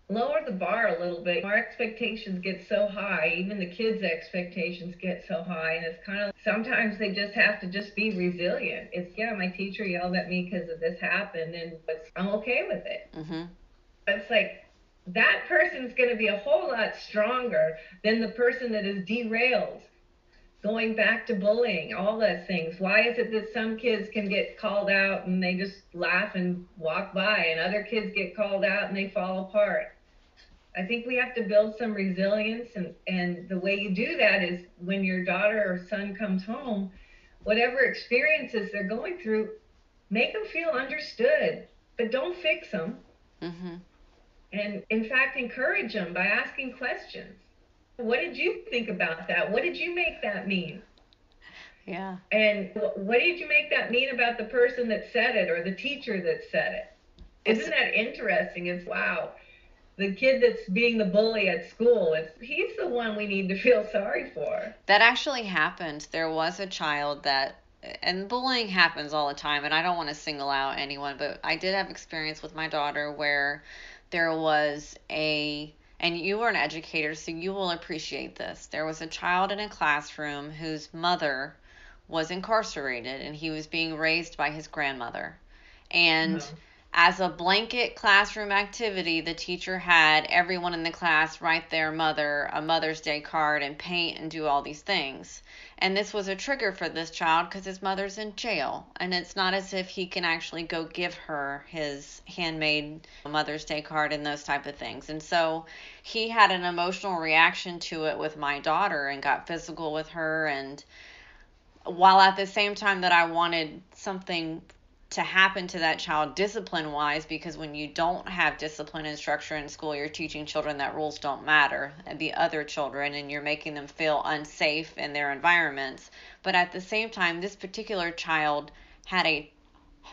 [0.09, 1.43] lower the bar a little bit.
[1.43, 6.19] Our expectations get so high, even the kids' expectations get so high, and it's kind
[6.21, 8.89] of sometimes they just have to just be resilient.
[8.93, 12.65] It's yeah, my teacher yelled at me because of this happened, and but I'm okay
[12.67, 13.09] with it.
[13.15, 13.43] Mm-hmm.
[14.07, 14.65] It's like
[15.13, 19.81] that person's going to be a whole lot stronger than the person that is derailed
[20.61, 22.75] going back to bullying, all those things.
[22.79, 26.65] Why is it that some kids can get called out and they just laugh and
[26.77, 29.95] walk by, and other kids get called out and they fall apart?
[30.77, 34.43] I think we have to build some resilience, and, and the way you do that
[34.43, 36.91] is when your daughter or son comes home,
[37.43, 39.49] whatever experiences they're going through,
[40.09, 41.67] make them feel understood,
[41.97, 42.97] but don't fix them.
[43.41, 43.75] Mm-hmm.
[44.51, 47.35] And in fact, encourage them by asking questions.
[47.97, 49.51] What did you think about that?
[49.51, 50.81] What did you make that mean?
[51.85, 52.17] Yeah.
[52.31, 55.75] And what did you make that mean about the person that said it or the
[55.75, 56.93] teacher that said it?
[57.45, 58.67] Isn't that interesting?
[58.67, 59.31] It's wow
[59.99, 63.59] the kid that's being the bully at school it's he's the one we need to
[63.59, 67.59] feel sorry for that actually happened there was a child that
[68.01, 71.39] and bullying happens all the time and i don't want to single out anyone but
[71.43, 73.61] i did have experience with my daughter where
[74.11, 78.67] there was a and you were an educator so you will appreciate this.
[78.67, 81.55] There was a child in a classroom whose mother
[82.07, 85.37] was incarcerated and he was being raised by his grandmother.
[85.91, 86.43] And no
[86.93, 92.49] as a blanket classroom activity, the teacher had everyone in the class write their mother
[92.51, 95.43] a Mother's Day card and paint and do all these things.
[95.77, 98.87] And this was a trigger for this child because his mother's in jail.
[98.97, 103.81] And it's not as if he can actually go give her his handmade Mother's Day
[103.81, 105.09] card and those type of things.
[105.09, 105.67] And so
[106.01, 110.47] he had an emotional reaction to it with my daughter and got physical with her.
[110.47, 110.83] And
[111.85, 114.63] while at the same time that I wanted something
[115.09, 119.55] to happen to that child discipline wise because when you don't have discipline and structure
[119.55, 123.73] in school you're teaching children that rules don't matter the other children and you're making
[123.73, 126.11] them feel unsafe in their environments.
[126.43, 128.71] But at the same time this particular child
[129.05, 129.51] had a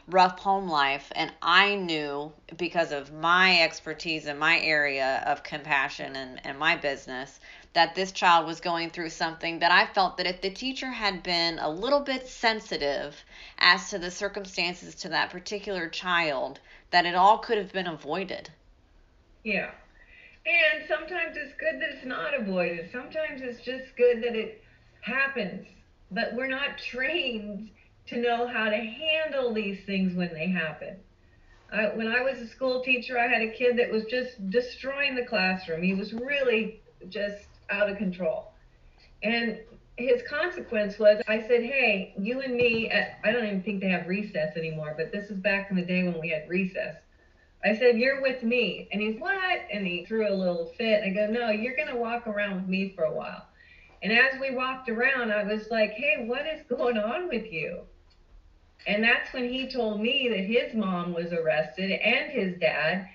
[0.09, 6.14] rough home life and i knew because of my expertise in my area of compassion
[6.16, 7.40] and, and my business
[7.76, 11.22] that this child was going through something that I felt that if the teacher had
[11.22, 13.14] been a little bit sensitive
[13.58, 16.58] as to the circumstances to that particular child,
[16.90, 18.48] that it all could have been avoided.
[19.44, 19.72] Yeah.
[20.46, 22.88] And sometimes it's good that it's not avoided.
[22.90, 24.64] Sometimes it's just good that it
[25.02, 25.66] happens.
[26.10, 27.68] But we're not trained
[28.06, 30.96] to know how to handle these things when they happen.
[31.70, 35.14] I, when I was a school teacher, I had a kid that was just destroying
[35.14, 35.82] the classroom.
[35.82, 38.52] He was really just out of control.
[39.22, 39.59] And
[39.96, 43.88] his consequence was I said, Hey, you and me, at, I don't even think they
[43.88, 46.96] have recess anymore, but this is back in the day when we had recess.
[47.64, 48.88] I said, You're with me.
[48.92, 49.61] And he's, What?
[49.72, 51.02] And he threw a little fit.
[51.02, 53.46] I go, No, you're going to walk around with me for a while.
[54.02, 57.81] And as we walked around, I was like, Hey, what is going on with you?
[58.87, 63.09] And that's when he told me that his mom was arrested and his dad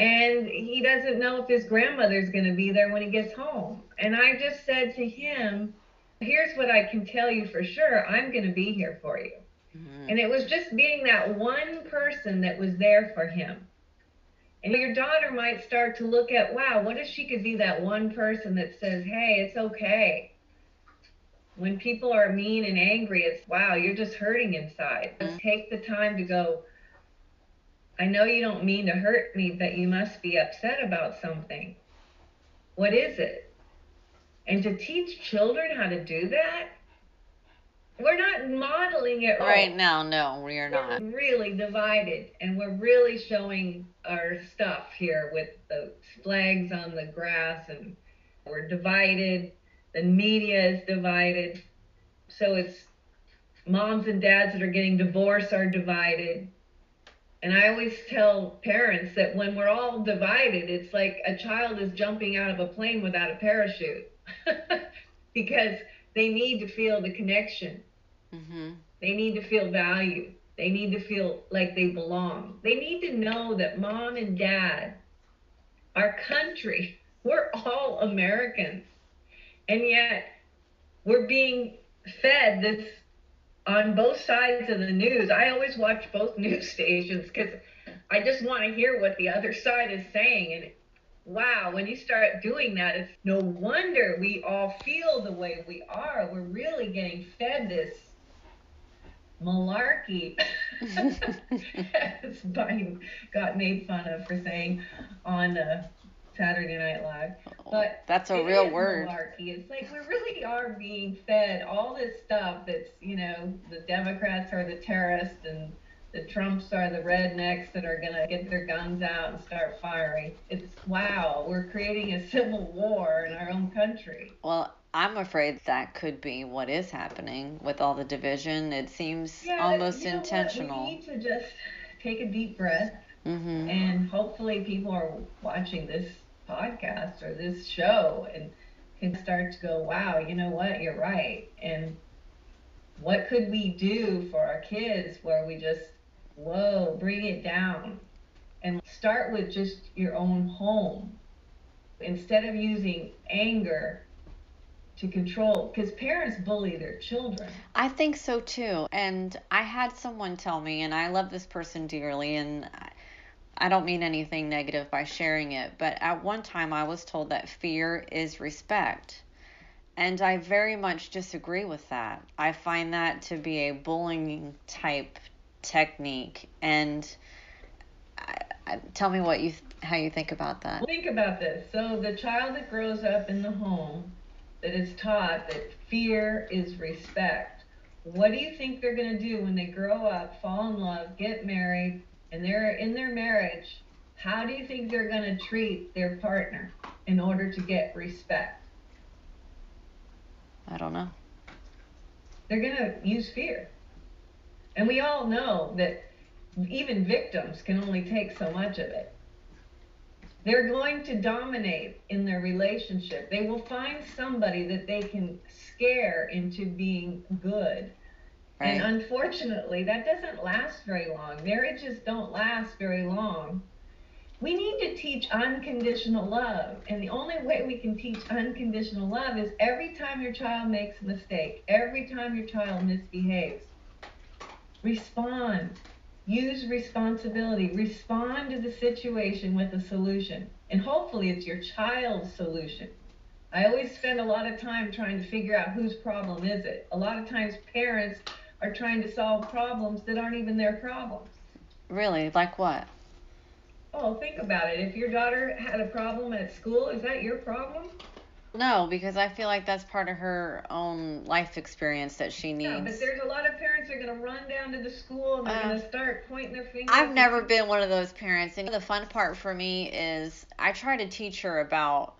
[0.00, 3.82] and he doesn't know if his grandmother's going to be there when he gets home.
[3.98, 5.74] And I just said to him,
[6.20, 9.32] Here's what I can tell you for sure I'm going to be here for you.
[9.76, 10.08] Mm-hmm.
[10.08, 13.66] And it was just being that one person that was there for him.
[14.64, 17.80] And your daughter might start to look at, wow, what if she could be that
[17.80, 20.32] one person that says, hey, it's okay.
[21.56, 25.14] When people are mean and angry, it's, wow, you're just hurting inside.
[25.20, 25.36] Mm-hmm.
[25.38, 26.62] Take the time to go,
[28.00, 31.76] I know you don't mean to hurt me, but you must be upset about something.
[32.76, 33.52] What is it?
[34.46, 36.68] And to teach children how to do that,
[37.98, 40.02] we're not modeling it right now.
[40.02, 41.02] No, we are not.
[41.02, 47.12] We're really divided, and we're really showing our stuff here with the flags on the
[47.14, 47.94] grass, and
[48.46, 49.52] we're divided.
[49.92, 51.62] The media is divided,
[52.28, 52.78] so it's
[53.66, 56.48] moms and dads that are getting divorced are divided
[57.42, 61.92] and I always tell parents that when we're all divided, it's like a child is
[61.92, 64.06] jumping out of a plane without a parachute
[65.34, 65.78] because
[66.14, 67.82] they need to feel the connection.
[68.34, 68.72] Mm-hmm.
[69.00, 70.34] They need to feel valued.
[70.58, 72.58] They need to feel like they belong.
[72.62, 74.94] They need to know that mom and dad,
[75.96, 78.84] our country, we're all Americans.
[79.66, 80.24] And yet
[81.04, 81.78] we're being
[82.20, 82.86] fed this
[83.66, 85.30] on both sides of the news.
[85.30, 87.54] I always watch both news stations because
[88.10, 90.54] I just want to hear what the other side is saying.
[90.54, 90.72] And
[91.24, 95.82] wow, when you start doing that, it's no wonder we all feel the way we
[95.88, 96.28] are.
[96.32, 97.96] We're really getting fed this
[99.42, 100.36] malarkey,
[100.82, 102.98] as Biden
[103.32, 104.82] got made fun of for saying
[105.24, 105.86] on uh,
[106.40, 107.32] Saturday Night Live.
[107.70, 109.08] But that's a real word.
[109.08, 109.58] Malarkey.
[109.58, 114.52] It's like we really are being fed all this stuff that's, you know, the Democrats
[114.54, 115.72] are the terrorists and
[116.12, 119.78] the Trumps are the rednecks that are going to get their guns out and start
[119.82, 120.32] firing.
[120.48, 124.32] It's wow, we're creating a civil war in our own country.
[124.42, 128.72] Well, I'm afraid that could be what is happening with all the division.
[128.72, 130.26] It seems Yeah, almost you know what?
[130.26, 130.84] intentional.
[130.86, 131.52] We need to just
[132.02, 135.12] take a deep breath hmm and hopefully people are
[135.42, 136.10] watching this
[136.50, 138.50] podcast or this show and
[138.98, 141.48] can start to go, wow, you know what, you're right.
[141.62, 141.96] And
[143.00, 145.86] what could we do for our kids where we just,
[146.36, 147.98] whoa, bring it down
[148.62, 151.18] and start with just your own home
[152.00, 154.02] instead of using anger
[154.98, 157.50] to control, because parents bully their children.
[157.74, 158.86] I think so too.
[158.92, 162.68] And I had someone tell me, and I love this person dearly, and
[163.60, 167.30] I- don't mean anything negative by sharing it, but at one time I was told
[167.30, 169.22] that fear is respect.
[169.96, 172.24] And I very much disagree with that.
[172.38, 175.18] I find that to be a bullying type
[175.62, 176.48] technique.
[176.62, 177.06] And
[178.16, 178.36] I,
[178.66, 179.52] I, tell me what you
[179.82, 180.84] how you think about that.
[180.86, 181.64] Think about this.
[181.72, 184.10] So the child that grows up in the home
[184.62, 187.64] that is taught that fear is respect.
[188.04, 191.16] What do you think they're going to do when they grow up, fall in love,
[191.18, 192.02] get married,
[192.32, 193.82] and they're in their marriage?
[194.16, 196.72] How do you think they're going to treat their partner
[197.06, 198.62] in order to get respect?
[200.68, 201.08] I don't know.
[202.48, 203.68] They're going to use fear.
[204.76, 206.04] And we all know that
[206.68, 209.14] even victims can only take so much of it.
[210.44, 213.30] They're going to dominate in their relationship.
[213.30, 217.92] They will find somebody that they can scare into being good.
[218.60, 221.42] And unfortunately, that doesn't last very long.
[221.42, 223.62] Marriages don't last very long.
[224.40, 226.76] We need to teach unconditional love.
[226.88, 231.00] And the only way we can teach unconditional love is every time your child makes
[231.00, 233.64] a mistake, every time your child misbehaves,
[234.82, 235.70] respond.
[236.26, 237.74] Use responsibility.
[237.74, 240.48] Respond to the situation with a solution.
[240.68, 242.88] And hopefully, it's your child's solution.
[243.52, 246.86] I always spend a lot of time trying to figure out whose problem is it.
[246.92, 248.20] A lot of times, parents
[248.62, 251.28] are trying to solve problems that aren't even their problems.
[251.88, 252.30] Really?
[252.34, 252.86] Like what?
[253.92, 254.80] Oh, think about it.
[254.80, 257.86] If your daughter had a problem at school, is that your problem?
[258.54, 262.78] No, because I feel like that's part of her own life experience that she needs.
[262.78, 264.90] No, but there's a lot of parents that are going to run down to the
[264.90, 266.88] school and they're Uh, going to start pointing their fingers.
[266.92, 268.58] I've never been one of those parents.
[268.58, 272.14] And the fun part for me is I try to teach her about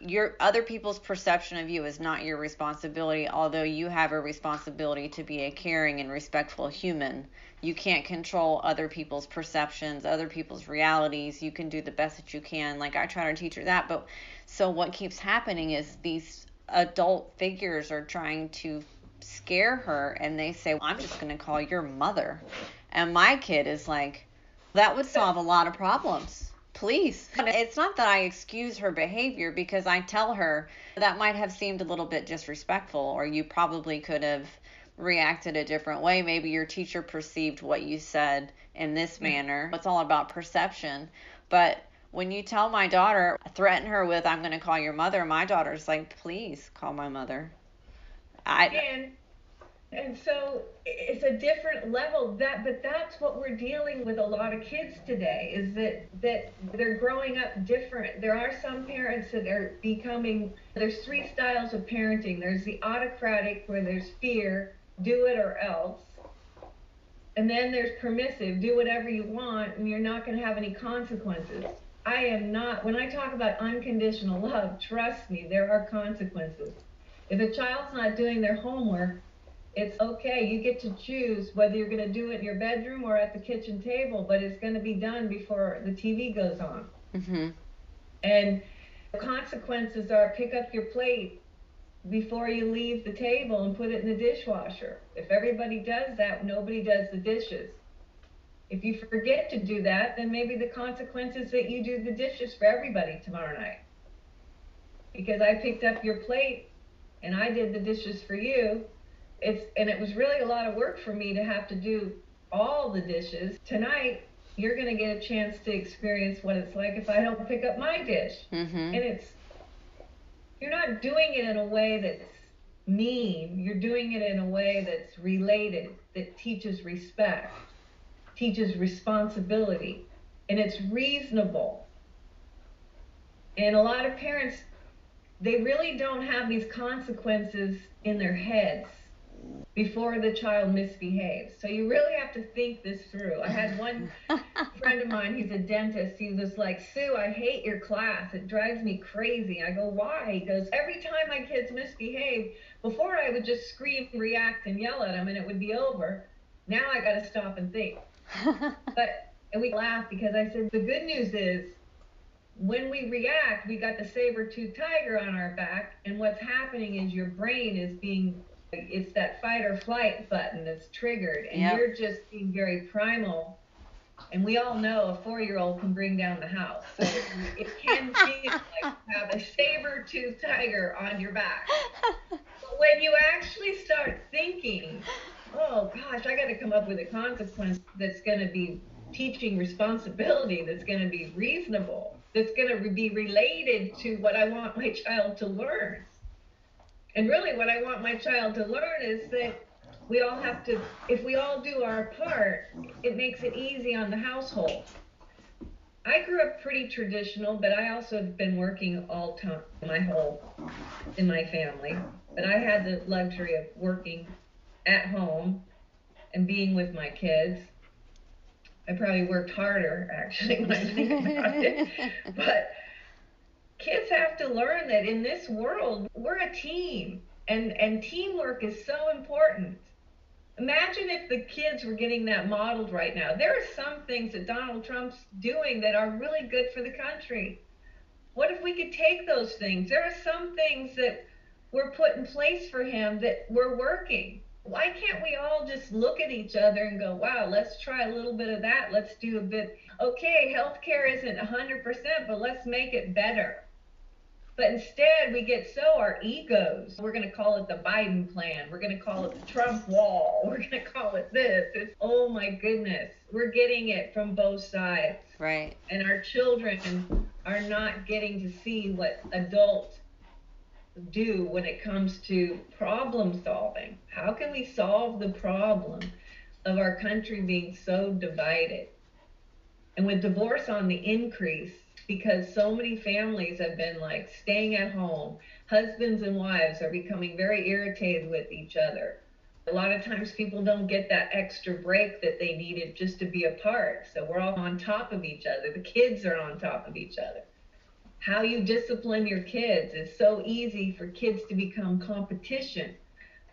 [0.00, 5.08] your other people's perception of you is not your responsibility, although you have a responsibility
[5.08, 7.26] to be a caring and respectful human.
[7.60, 11.42] You can't control other people's perceptions, other people's realities.
[11.42, 12.78] You can do the best that you can.
[12.78, 14.06] Like I try to teach her that, but
[14.46, 18.82] so what keeps happening is these adult figures are trying to
[19.20, 22.40] scare her and they say, I'm just going to call your mother.
[22.92, 24.26] And my kid is like,
[24.74, 26.47] that would solve a lot of problems.
[26.78, 27.28] Please.
[27.36, 31.80] It's not that I excuse her behavior because I tell her that might have seemed
[31.80, 34.46] a little bit disrespectful or you probably could have
[34.96, 36.22] reacted a different way.
[36.22, 39.24] Maybe your teacher perceived what you said in this mm-hmm.
[39.24, 39.70] manner.
[39.74, 41.08] It's all about perception.
[41.48, 45.24] But when you tell my daughter, threaten her with, I'm going to call your mother,
[45.24, 47.50] my daughter's like, please call my mother.
[48.46, 49.12] I, and
[49.90, 54.52] and so it's a different level that but that's what we're dealing with a lot
[54.52, 58.20] of kids today is that that they're growing up different.
[58.20, 62.38] There are some parents that are becoming there's three styles of parenting.
[62.38, 66.00] There's the autocratic where there's fear do it or else.
[67.38, 70.74] And then there's permissive do whatever you want and you're not going to have any
[70.74, 71.64] consequences.
[72.04, 76.74] I am not when i talk about unconditional love trust me there are consequences.
[77.30, 79.22] If a child's not doing their homework,
[79.78, 80.44] it's okay.
[80.44, 83.32] You get to choose whether you're going to do it in your bedroom or at
[83.32, 86.86] the kitchen table, but it's going to be done before the TV goes on.
[87.14, 87.50] hmm
[88.22, 88.62] And
[89.12, 91.42] the consequences are pick up your plate
[92.08, 94.98] before you leave the table and put it in the dishwasher.
[95.14, 97.70] If everybody does that, nobody does the dishes.
[98.70, 102.12] If you forget to do that, then maybe the consequence is that you do the
[102.12, 103.78] dishes for everybody tomorrow night.
[105.12, 106.68] Because I picked up your plate
[107.22, 108.84] and I did the dishes for you.
[109.40, 112.12] It's and it was really a lot of work for me to have to do
[112.50, 113.58] all the dishes.
[113.64, 114.22] Tonight,
[114.56, 117.64] you're going to get a chance to experience what it's like if I don't pick
[117.64, 118.46] up my dish.
[118.50, 119.26] hmm And it's
[120.60, 122.24] you're not doing it in a way that's
[122.86, 123.60] mean.
[123.60, 127.54] You're doing it in a way that's related, that teaches respect,
[128.34, 130.04] teaches responsibility,
[130.48, 131.86] and it's reasonable.
[133.56, 134.56] And a lot of parents,
[135.40, 138.88] they really don't have these consequences in their heads
[139.74, 141.52] before the child misbehaves.
[141.60, 143.40] So you really have to think this through.
[143.42, 144.10] I had one
[144.78, 146.18] friend of mine, he's a dentist.
[146.18, 148.34] He was like, Sue, I hate your class.
[148.34, 149.62] It drives me crazy.
[149.62, 150.32] I go, why?
[150.32, 155.02] He goes, every time my kids misbehave, before I would just scream, react, and yell
[155.04, 156.24] at them and it would be over.
[156.66, 157.98] Now I got to stop and think.
[158.44, 161.66] but and we laughed because I said, the good news is
[162.58, 167.12] when we react, we got the saber-tooth tiger on our back, and what's happening is
[167.12, 171.76] your brain is being it's that fight or flight button that's triggered, and yep.
[171.76, 173.58] you're just being very primal.
[174.32, 177.04] And we all know a four-year-old can bring down the house, so
[177.56, 181.68] it can feel like you have a saber-toothed tiger on your back.
[182.28, 182.40] But
[182.78, 185.02] when you actually start thinking,
[185.54, 188.80] "Oh gosh, I got to come up with a consequence that's going to be
[189.12, 194.48] teaching responsibility, that's going to be reasonable, that's going to be related to what I
[194.48, 196.04] want my child to learn."
[197.14, 199.66] And really, what I want my child to learn is that
[200.08, 202.68] we all have to, if we all do our part,
[203.02, 204.84] it makes it easy on the household.
[206.04, 210.40] I grew up pretty traditional, but I also have been working all time, my whole,
[211.16, 211.96] in my family.
[212.34, 214.26] But I had the luxury of working
[214.86, 215.60] at home
[216.32, 217.60] and being with my kids.
[218.88, 221.88] I probably worked harder, actually, when I think about it.
[222.36, 222.70] But
[223.78, 228.84] kids have to learn that in this world we're a team and and teamwork is
[228.84, 229.78] so important.
[230.58, 233.34] Imagine if the kids were getting that modeled right now.
[233.36, 237.60] There are some things that donald trump's doing that are really good for the country.
[238.34, 239.88] What if we could take those things?
[239.88, 241.26] There are some things that
[241.70, 244.40] were put in place for him that were working.
[244.64, 248.14] Why can't we all just look at each other and go wow let's try a
[248.14, 248.88] little bit of that.
[248.92, 249.78] Let's do a bit.
[250.00, 251.84] Okay healthcare isn't 100%
[252.26, 253.62] but let's make it better
[254.58, 256.96] but instead, we get so our egos.
[256.98, 258.66] We're going to call it the Biden plan.
[258.72, 260.42] We're going to call it the Trump wall.
[260.44, 261.68] We're going to call it this.
[261.74, 263.12] It's, oh my goodness.
[263.30, 265.18] We're getting it from both sides.
[265.38, 265.76] Right.
[265.90, 270.00] And our children are not getting to see what adults
[271.12, 273.96] do when it comes to problem solving.
[274.12, 276.00] How can we solve the problem
[276.64, 278.88] of our country being so divided?
[279.96, 281.74] And with divorce on the increase,
[282.08, 285.36] because so many families have been like staying at home.
[285.66, 289.18] Husbands and wives are becoming very irritated with each other.
[289.68, 293.26] A lot of times people don't get that extra break that they needed just to
[293.26, 294.06] be apart.
[294.12, 295.70] So we're all on top of each other.
[295.70, 297.42] The kids are on top of each other.
[298.20, 302.94] How you discipline your kids is so easy for kids to become competition.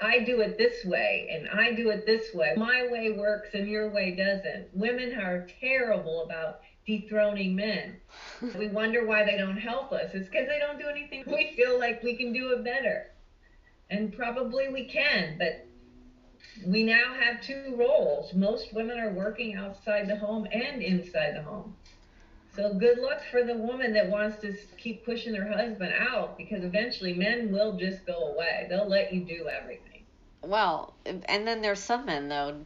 [0.01, 2.53] I do it this way and I do it this way.
[2.55, 4.67] My way works and your way doesn't.
[4.73, 7.97] Women are terrible about dethroning men.
[8.57, 10.11] we wonder why they don't help us.
[10.13, 11.23] It's because they don't do anything.
[11.27, 13.11] We feel like we can do it better.
[13.89, 15.67] And probably we can, but
[16.65, 18.33] we now have two roles.
[18.33, 21.75] Most women are working outside the home and inside the home.
[22.55, 26.63] So good luck for the woman that wants to keep pushing her husband out because
[26.63, 28.67] eventually men will just go away.
[28.69, 30.03] They'll let you do everything.
[30.41, 32.65] Well, and then there's some men though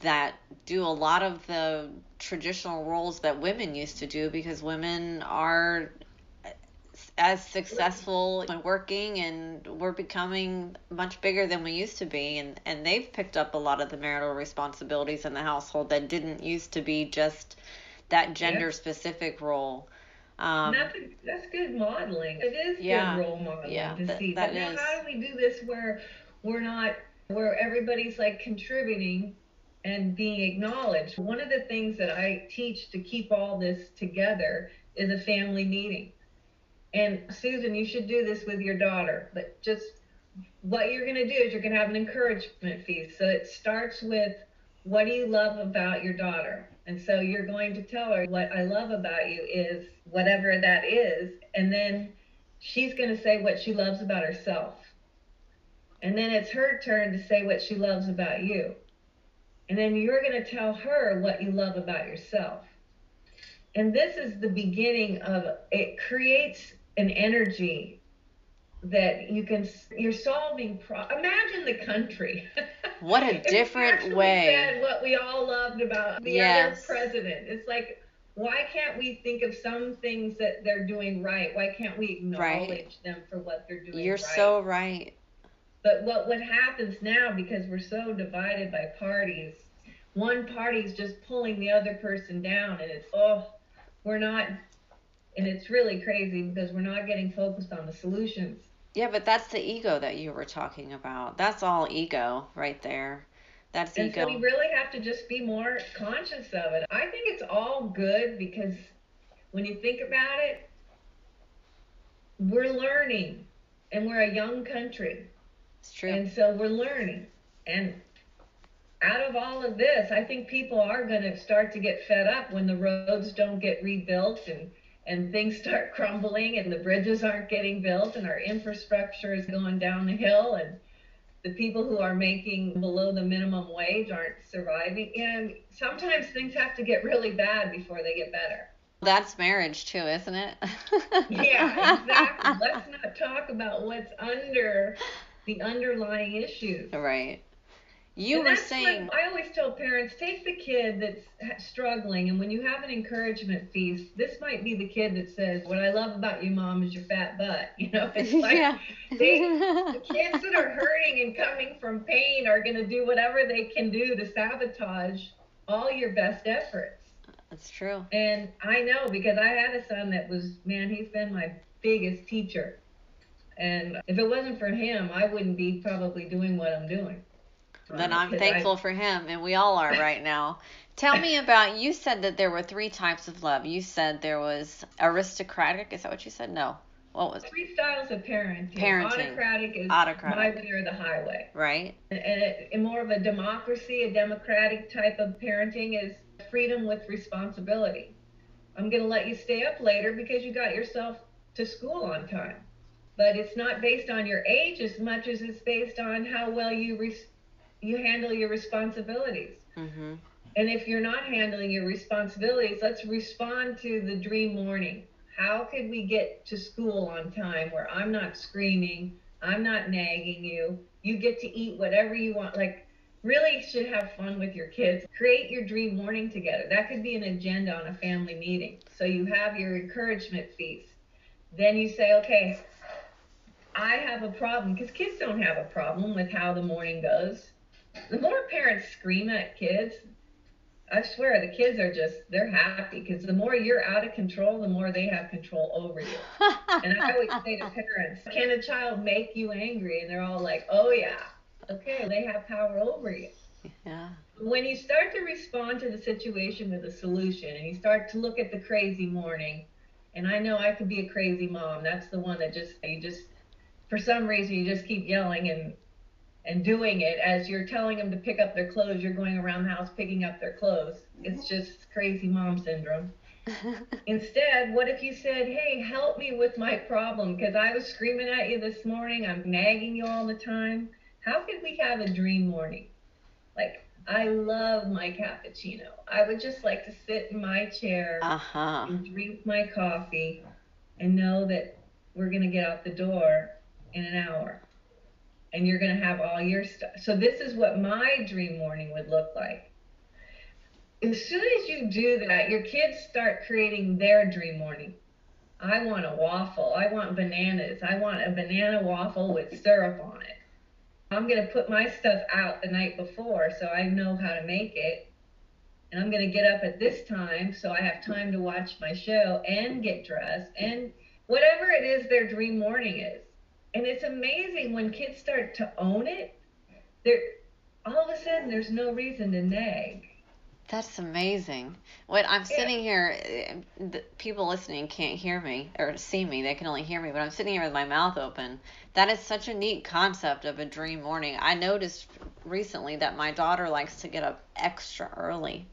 [0.00, 0.34] that
[0.66, 5.90] do a lot of the traditional roles that women used to do because women are
[7.16, 12.38] as successful and working and we're becoming much bigger than we used to be.
[12.38, 16.08] And and they've picked up a lot of the marital responsibilities in the household that
[16.08, 17.56] didn't used to be just
[18.08, 19.88] that gender specific role.
[20.38, 22.38] Um, that's, a, that's good modeling.
[22.40, 24.34] It is yeah, good role modeling yeah, to that, see.
[24.34, 26.00] That but now, how do we do this where
[26.44, 26.94] we're not,
[27.26, 29.34] where everybody's like contributing
[29.84, 31.18] and being acknowledged.
[31.18, 35.64] One of the things that I teach to keep all this together is a family
[35.64, 36.12] meeting.
[36.94, 39.84] And Susan, you should do this with your daughter, but just
[40.62, 43.18] what you're going to do is you're going to have an encouragement feast.
[43.18, 44.34] So it starts with
[44.84, 46.68] what do you love about your daughter?
[46.86, 50.84] And so you're going to tell her what I love about you is whatever that
[50.86, 51.32] is.
[51.54, 52.12] And then
[52.58, 54.74] she's going to say what she loves about herself.
[56.02, 58.74] And then it's her turn to say what she loves about you.
[59.68, 62.64] And then you're going to tell her what you love about yourself.
[63.74, 68.00] And this is the beginning of it creates an energy
[68.82, 72.48] that you can you're solving pro- imagine the country
[73.00, 76.72] what a different way what we all loved about the yes.
[76.72, 78.00] other president it's like
[78.34, 82.68] why can't we think of some things that they're doing right why can't we acknowledge
[82.68, 82.98] right.
[83.04, 84.04] them for what they're doing right?
[84.04, 84.34] you're right?
[84.36, 85.14] so right
[85.82, 89.54] but what what happens now because we're so divided by parties,
[90.14, 93.46] one party's just pulling the other person down, and it's oh,
[94.04, 94.48] we're not
[95.36, 98.64] And it's really crazy because we're not getting focused on the solutions.
[98.94, 101.38] Yeah, but that's the ego that you were talking about.
[101.38, 103.26] That's all ego right there.
[103.72, 104.22] That's and ego.
[104.22, 106.84] so we really have to just be more conscious of it.
[106.90, 108.74] I think it's all good because
[109.52, 110.68] when you think about it,
[112.38, 113.44] we're learning
[113.92, 115.26] and we're a young country.
[115.98, 116.10] True.
[116.10, 117.26] And so we're learning.
[117.66, 117.94] And
[119.02, 122.28] out of all of this, I think people are going to start to get fed
[122.28, 124.70] up when the roads don't get rebuilt and
[125.06, 129.78] and things start crumbling and the bridges aren't getting built and our infrastructure is going
[129.78, 130.76] down the hill and
[131.42, 135.12] the people who are making below the minimum wage aren't surviving.
[135.16, 138.68] And sometimes things have to get really bad before they get better.
[139.00, 140.56] That's marriage too, isn't it?
[141.30, 142.52] yeah, exactly.
[142.60, 144.96] Let's not talk about what's under
[145.48, 146.92] the underlying issues.
[146.92, 147.42] Right.
[148.16, 152.50] You And were saying I always tell parents take the kid that's struggling, and when
[152.50, 156.16] you have an encouragement feast, this might be the kid that says, What I love
[156.16, 157.70] about you, mom, is your fat butt.
[157.78, 158.78] You know, it's like yeah.
[159.18, 159.38] they,
[159.92, 163.64] the kids that are hurting and coming from pain are going to do whatever they
[163.64, 165.22] can do to sabotage
[165.68, 167.10] all your best efforts.
[167.50, 168.04] That's true.
[168.12, 172.26] And I know because I had a son that was, man, he's been my biggest
[172.28, 172.77] teacher.
[173.58, 177.22] And if it wasn't for him, I wouldn't be probably doing what I'm doing.
[177.90, 180.58] Then I'm 'cause I- thankful for him, and we all are right now.
[180.96, 181.76] Tell me about.
[181.76, 183.66] You said that there were three types of love.
[183.66, 185.92] You said there was aristocratic.
[185.92, 186.50] Is that what you said?
[186.50, 186.76] No.
[187.12, 188.74] What was Three styles of parenting.
[188.78, 189.06] Parenting.
[189.30, 190.36] Autocratic is Autocratic.
[190.38, 191.48] my way or the highway.
[191.54, 191.94] right?
[192.10, 196.12] And, and it, more of a democracy, a democratic type of parenting is
[196.50, 198.14] freedom with responsibility.
[198.76, 201.16] I'm going to let you stay up later because you got yourself
[201.54, 202.56] to school on time.
[203.18, 206.72] But it's not based on your age as much as it's based on how well
[206.72, 207.26] you res-
[207.82, 209.58] you handle your responsibilities.
[209.76, 210.14] Mm-hmm.
[210.56, 215.04] And if you're not handling your responsibilities, let's respond to the dream morning.
[215.36, 220.44] How could we get to school on time where I'm not screaming, I'm not nagging
[220.44, 222.56] you, you get to eat whatever you want?
[222.56, 222.86] Like,
[223.22, 225.04] really should have fun with your kids.
[225.16, 226.64] Create your dream morning together.
[226.70, 228.80] That could be an agenda on a family meeting.
[228.96, 230.88] So you have your encouragement feast.
[231.56, 232.58] Then you say, okay,
[233.74, 237.50] I have a problem because kids don't have a problem with how the morning goes.
[238.10, 239.94] The more parents scream at kids,
[240.90, 244.60] I swear the kids are just they're happy because the more you're out of control,
[244.60, 246.16] the more they have control over you.
[246.82, 250.00] And I always say to parents, can a child make you angry?
[250.00, 251.18] And they're all like, oh yeah,
[251.70, 253.30] okay, they have power over you.
[253.84, 254.10] yeah.
[254.40, 258.18] When you start to respond to the situation with a solution and you start to
[258.18, 259.66] look at the crazy morning,
[260.14, 261.82] and I know I could be a crazy mom.
[261.82, 263.22] That's the one that just you just
[263.88, 265.74] for some reason you just keep yelling and
[266.44, 269.02] and doing it as you're telling them to pick up their clothes.
[269.02, 270.96] You're going around the house picking up their clothes.
[271.22, 273.12] It's just crazy mom syndrome.
[274.06, 278.28] Instead, what if you said, "Hey, help me with my problem because I was screaming
[278.28, 279.26] at you this morning.
[279.26, 280.88] I'm nagging you all the time.
[281.20, 282.86] How could we have a dream morning?
[283.56, 285.90] Like I love my cappuccino.
[286.08, 288.86] I would just like to sit in my chair Uh huh.
[288.86, 290.42] and drink my coffee
[290.98, 291.76] and know that
[292.14, 293.50] we're going to get out the door
[293.92, 294.60] in an hour
[295.52, 296.90] and you're going to have all your stuff.
[297.02, 299.70] So, this is what my dream morning would look like.
[301.02, 304.94] As soon as you do that, your kids start creating their dream morning.
[305.60, 306.74] I want a waffle.
[306.74, 307.82] I want bananas.
[307.82, 310.36] I want a banana waffle with syrup on it.
[311.10, 314.42] I'm going to put my stuff out the night before so I know how to
[314.42, 315.08] make it
[315.90, 318.72] and I'm going to get up at this time so I have time to watch
[318.80, 320.92] my show and get dressed and
[321.26, 323.22] whatever it is their dream morning is.
[323.74, 326.38] And it's amazing when kids start to own it.
[327.04, 327.20] There,
[327.84, 330.08] all of a sudden, there's no reason to nag.
[330.68, 331.76] That's amazing.
[332.06, 332.56] What I'm Yeah.
[332.56, 336.42] sitting here, eh, the people listening can't hear me or see me.
[336.42, 338.60] They can only hear me, but I'm sitting here with my mouth open.
[338.92, 341.38] That is such a neat concept of a dream morning.
[341.40, 342.06] I noticed
[342.44, 345.66] recently that my daughter likes to get up extra early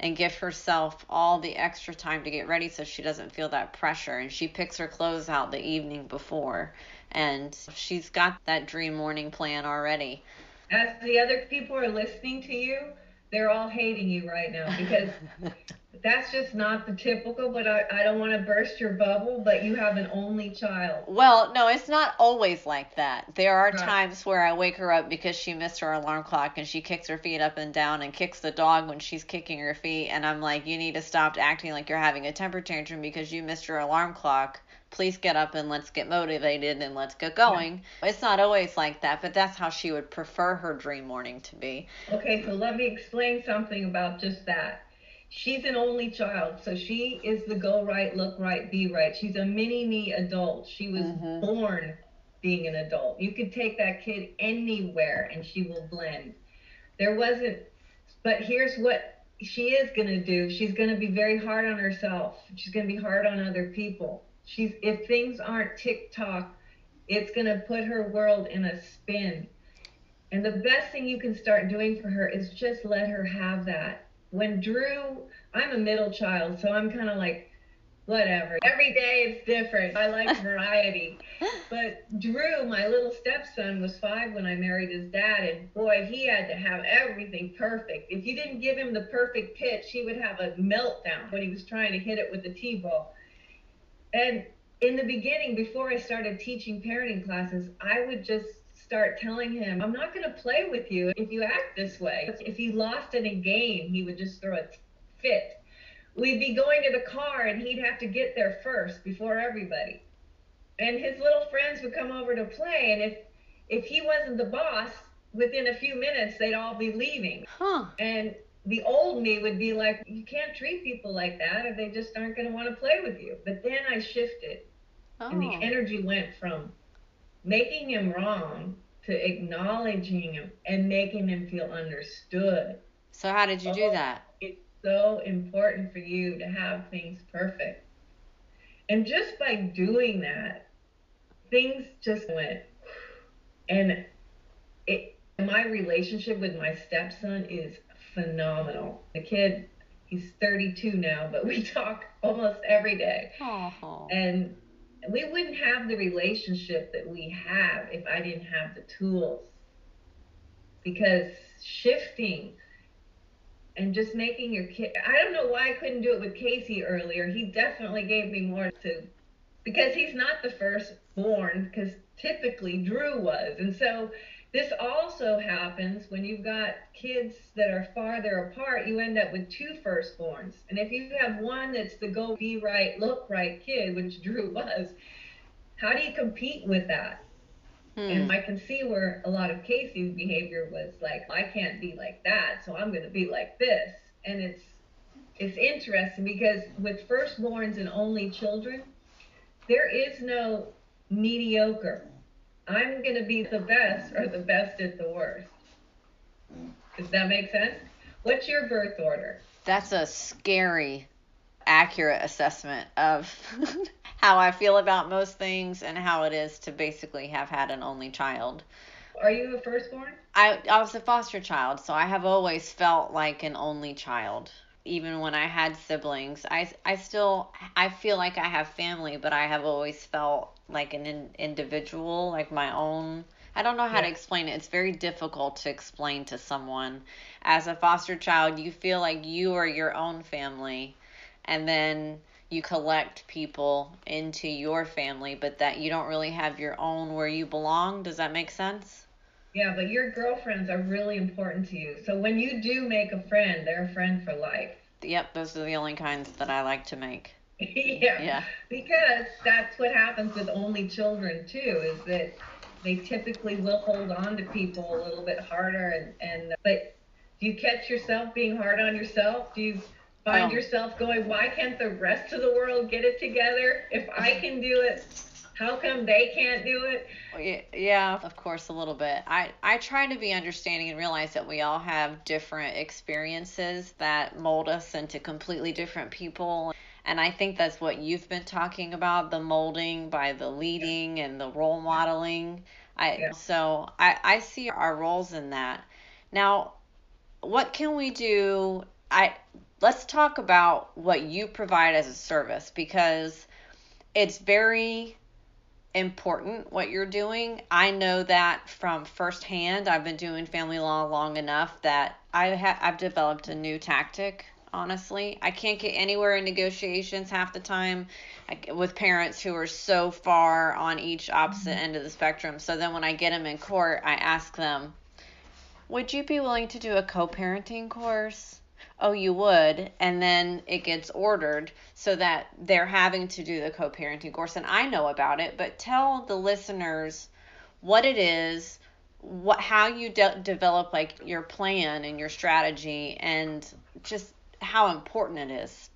[0.00, 3.72] and give herself all the extra time to get ready so she doesn't feel that
[3.72, 4.18] pressure.
[4.18, 6.74] And she picks her clothes out the evening before.
[7.12, 10.22] And she's got that dream morning plan already.
[10.70, 12.78] As the other people are listening to you,
[13.30, 15.10] they're all hating you right now because
[16.02, 17.50] that's just not the typical.
[17.50, 21.04] But I, I don't want to burst your bubble, but you have an only child.
[21.06, 23.34] Well, no, it's not always like that.
[23.34, 23.78] There are Right.
[23.78, 27.08] times where I wake her up because she missed her alarm clock and she kicks
[27.08, 30.08] her feet up and down and kicks the dog when she's kicking her feet.
[30.08, 33.32] And I'm like, you need to stop acting like you're having a temper tantrum because
[33.32, 34.60] you missed your alarm clock.
[34.90, 37.82] Please get up and let's get motivated and let's get going.
[38.02, 41.56] It's not always like that, but that's how she would prefer her dream morning to
[41.56, 41.88] be.
[42.10, 44.85] Okay, so let me explain something about just that.
[45.28, 49.14] She's an only child, so she is the go right, look right, be right.
[49.16, 50.68] She's a mini me adult.
[50.68, 51.40] She was mm-hmm.
[51.40, 51.96] born
[52.42, 53.20] being an adult.
[53.20, 56.34] You could take that kid anywhere and she will blend.
[56.98, 57.58] There wasn't,
[58.22, 60.50] but here's what she is going to do.
[60.50, 62.36] She's going to be very hard on herself.
[62.54, 64.24] She's going to be hard on other people.
[64.44, 66.54] She's if things aren't tick-tock,
[67.08, 69.48] it's going to put her world in a spin.
[70.32, 73.66] And the best thing you can start doing for her is just let her have
[73.66, 74.05] that.
[74.30, 75.22] When Drew,
[75.54, 77.50] I'm a middle child, so I'm kind of like
[78.06, 78.58] whatever.
[78.62, 79.96] Every day it's different.
[79.96, 81.18] I like variety.
[81.68, 86.26] But Drew, my little stepson, was five when I married his dad, and boy, he
[86.26, 88.10] had to have everything perfect.
[88.10, 91.50] If you didn't give him the perfect pitch, he would have a meltdown when he
[91.50, 93.14] was trying to hit it with the T ball.
[94.14, 94.44] And
[94.80, 98.48] in the beginning, before I started teaching parenting classes, I would just
[98.86, 102.30] start telling him, I'm not going to play with you if you act this way.
[102.40, 104.66] If he lost in a game, he would just throw a
[105.20, 105.56] fit
[106.16, 110.02] we'd be going to the car and he'd have to get there first before everybody.
[110.78, 113.18] And his little friends would come over to play and if
[113.68, 114.90] if he wasn't the boss,
[115.32, 117.44] within a few minutes they'd all be leaving.
[117.58, 117.86] Huh.
[117.98, 118.34] And
[118.64, 122.16] the old me would be like, you can't treat people like that or they just
[122.16, 123.36] aren't going to want to play with you.
[123.44, 124.60] But then I shifted.
[125.20, 125.30] Oh.
[125.30, 125.60] And the oh.
[125.60, 126.72] energy went from
[127.46, 132.80] making him wrong to acknowledging him and making him feel understood.
[133.12, 134.24] So how did you do oh, that?
[134.40, 137.84] It's so important for you to have things perfect.
[138.88, 140.68] And just by doing that,
[141.50, 142.60] things just went.
[143.68, 144.04] And
[144.86, 147.76] it, my relationship with my stepson is
[148.14, 149.02] phenomenal.
[149.14, 149.70] The kid,
[150.06, 153.32] he's 32 now, but we talk almost every day.
[153.40, 154.08] Aww.
[154.10, 154.56] And
[155.10, 159.48] we wouldn't have the relationship that we have if I didn't have the tools.
[160.82, 161.32] Because
[161.62, 162.52] shifting
[163.76, 164.92] and just making your kid.
[165.06, 167.26] I don't know why I couldn't do it with Casey earlier.
[167.28, 169.02] He definitely gave me more to,
[169.64, 173.58] because he's not the first born, because typically Drew was.
[173.58, 174.10] And so
[174.56, 179.50] this also happens when you've got kids that are farther apart, you end up with
[179.50, 180.54] two firstborns.
[180.70, 184.50] And if you have one that's the go be right, look right kid, which Drew
[184.54, 184.88] was,
[185.76, 187.22] how do you compete with that?
[187.96, 188.00] Hmm.
[188.00, 191.94] And I can see where a lot of Casey's behavior was like, I can't be
[191.94, 193.90] like that, so I'm going to be like this.
[194.24, 194.62] And it's
[195.38, 198.82] it's interesting because with firstborns and only children,
[199.68, 200.68] there is no
[201.10, 202.06] mediocre.
[202.68, 205.46] I'm going to be the best or the best at the worst.
[206.96, 207.74] Does that make sense?
[208.22, 209.40] What's your birth order?
[209.64, 211.06] That's a scary,
[211.66, 213.32] accurate assessment of
[214.16, 217.82] how I feel about most things and how it is to basically have had an
[217.82, 218.64] only child.
[219.22, 220.12] Are you a firstborn?
[220.34, 224.50] I I was a foster child, so I have always felt like an only child.
[224.86, 229.32] Even when I had siblings, I I still I feel like I have family, but
[229.32, 233.24] I have always felt like an in, individual, like my own
[233.54, 234.02] I don't know how yeah.
[234.02, 234.52] to explain it.
[234.54, 237.02] It's very difficult to explain to someone.
[237.42, 240.96] As a foster child, you feel like you are your own family.
[241.44, 242.20] And then
[242.50, 247.28] you collect people into your family, but that you don't really have your own where
[247.28, 248.02] you belong.
[248.02, 248.95] Does that make sense?
[249.56, 251.96] Yeah, but your girlfriends are really important to you.
[252.04, 254.72] So when you do make a friend, they're a friend for life.
[255.00, 257.34] Yep, those are the only kinds that I like to make.
[257.58, 258.22] yeah.
[258.22, 258.44] Yeah.
[258.68, 262.34] Because that's what happens with only children too, is that
[262.84, 266.94] they typically will hold on to people a little bit harder and, and uh, but
[267.40, 269.54] do you catch yourself being hard on yourself?
[269.54, 269.80] Do you
[270.22, 270.54] find oh.
[270.54, 273.84] yourself going, why can't the rest of the world get it together?
[273.90, 275.02] If I can do it,
[275.58, 277.68] how come they can't do it?
[277.74, 279.22] Yeah, of course, a little bit.
[279.26, 284.38] I, I try to be understanding and realize that we all have different experiences that
[284.38, 286.74] mold us into completely different people.
[287.06, 291.40] And I think that's what you've been talking about the molding by the leading and
[291.40, 292.62] the role modeling.
[292.96, 293.30] I yeah.
[293.32, 295.84] so I, I see our roles in that.
[296.32, 296.74] Now,
[297.40, 298.84] what can we do?
[299.10, 299.34] I
[299.80, 303.46] let's talk about what you provide as a service because
[304.14, 305.16] it's very
[305.96, 307.62] important what you're doing.
[307.70, 309.88] I know that from firsthand.
[309.88, 314.44] I've been doing family law long enough that I ha- I've developed a new tactic.
[314.72, 318.08] Honestly, I can't get anywhere in negotiations half the time
[318.74, 321.84] with parents who are so far on each opposite mm-hmm.
[321.84, 322.58] end of the spectrum.
[322.58, 324.92] So then when I get them in court, I ask them,
[325.88, 328.55] "Would you be willing to do a co-parenting course?"
[328.98, 333.70] Oh, you would, and then it gets ordered so that they're having to do the
[333.70, 334.56] co parenting course.
[334.56, 337.28] And I know about it, but tell the listeners
[337.80, 338.78] what it is,
[339.20, 343.66] what how you de- develop like your plan and your strategy, and
[344.02, 345.90] just how important it is.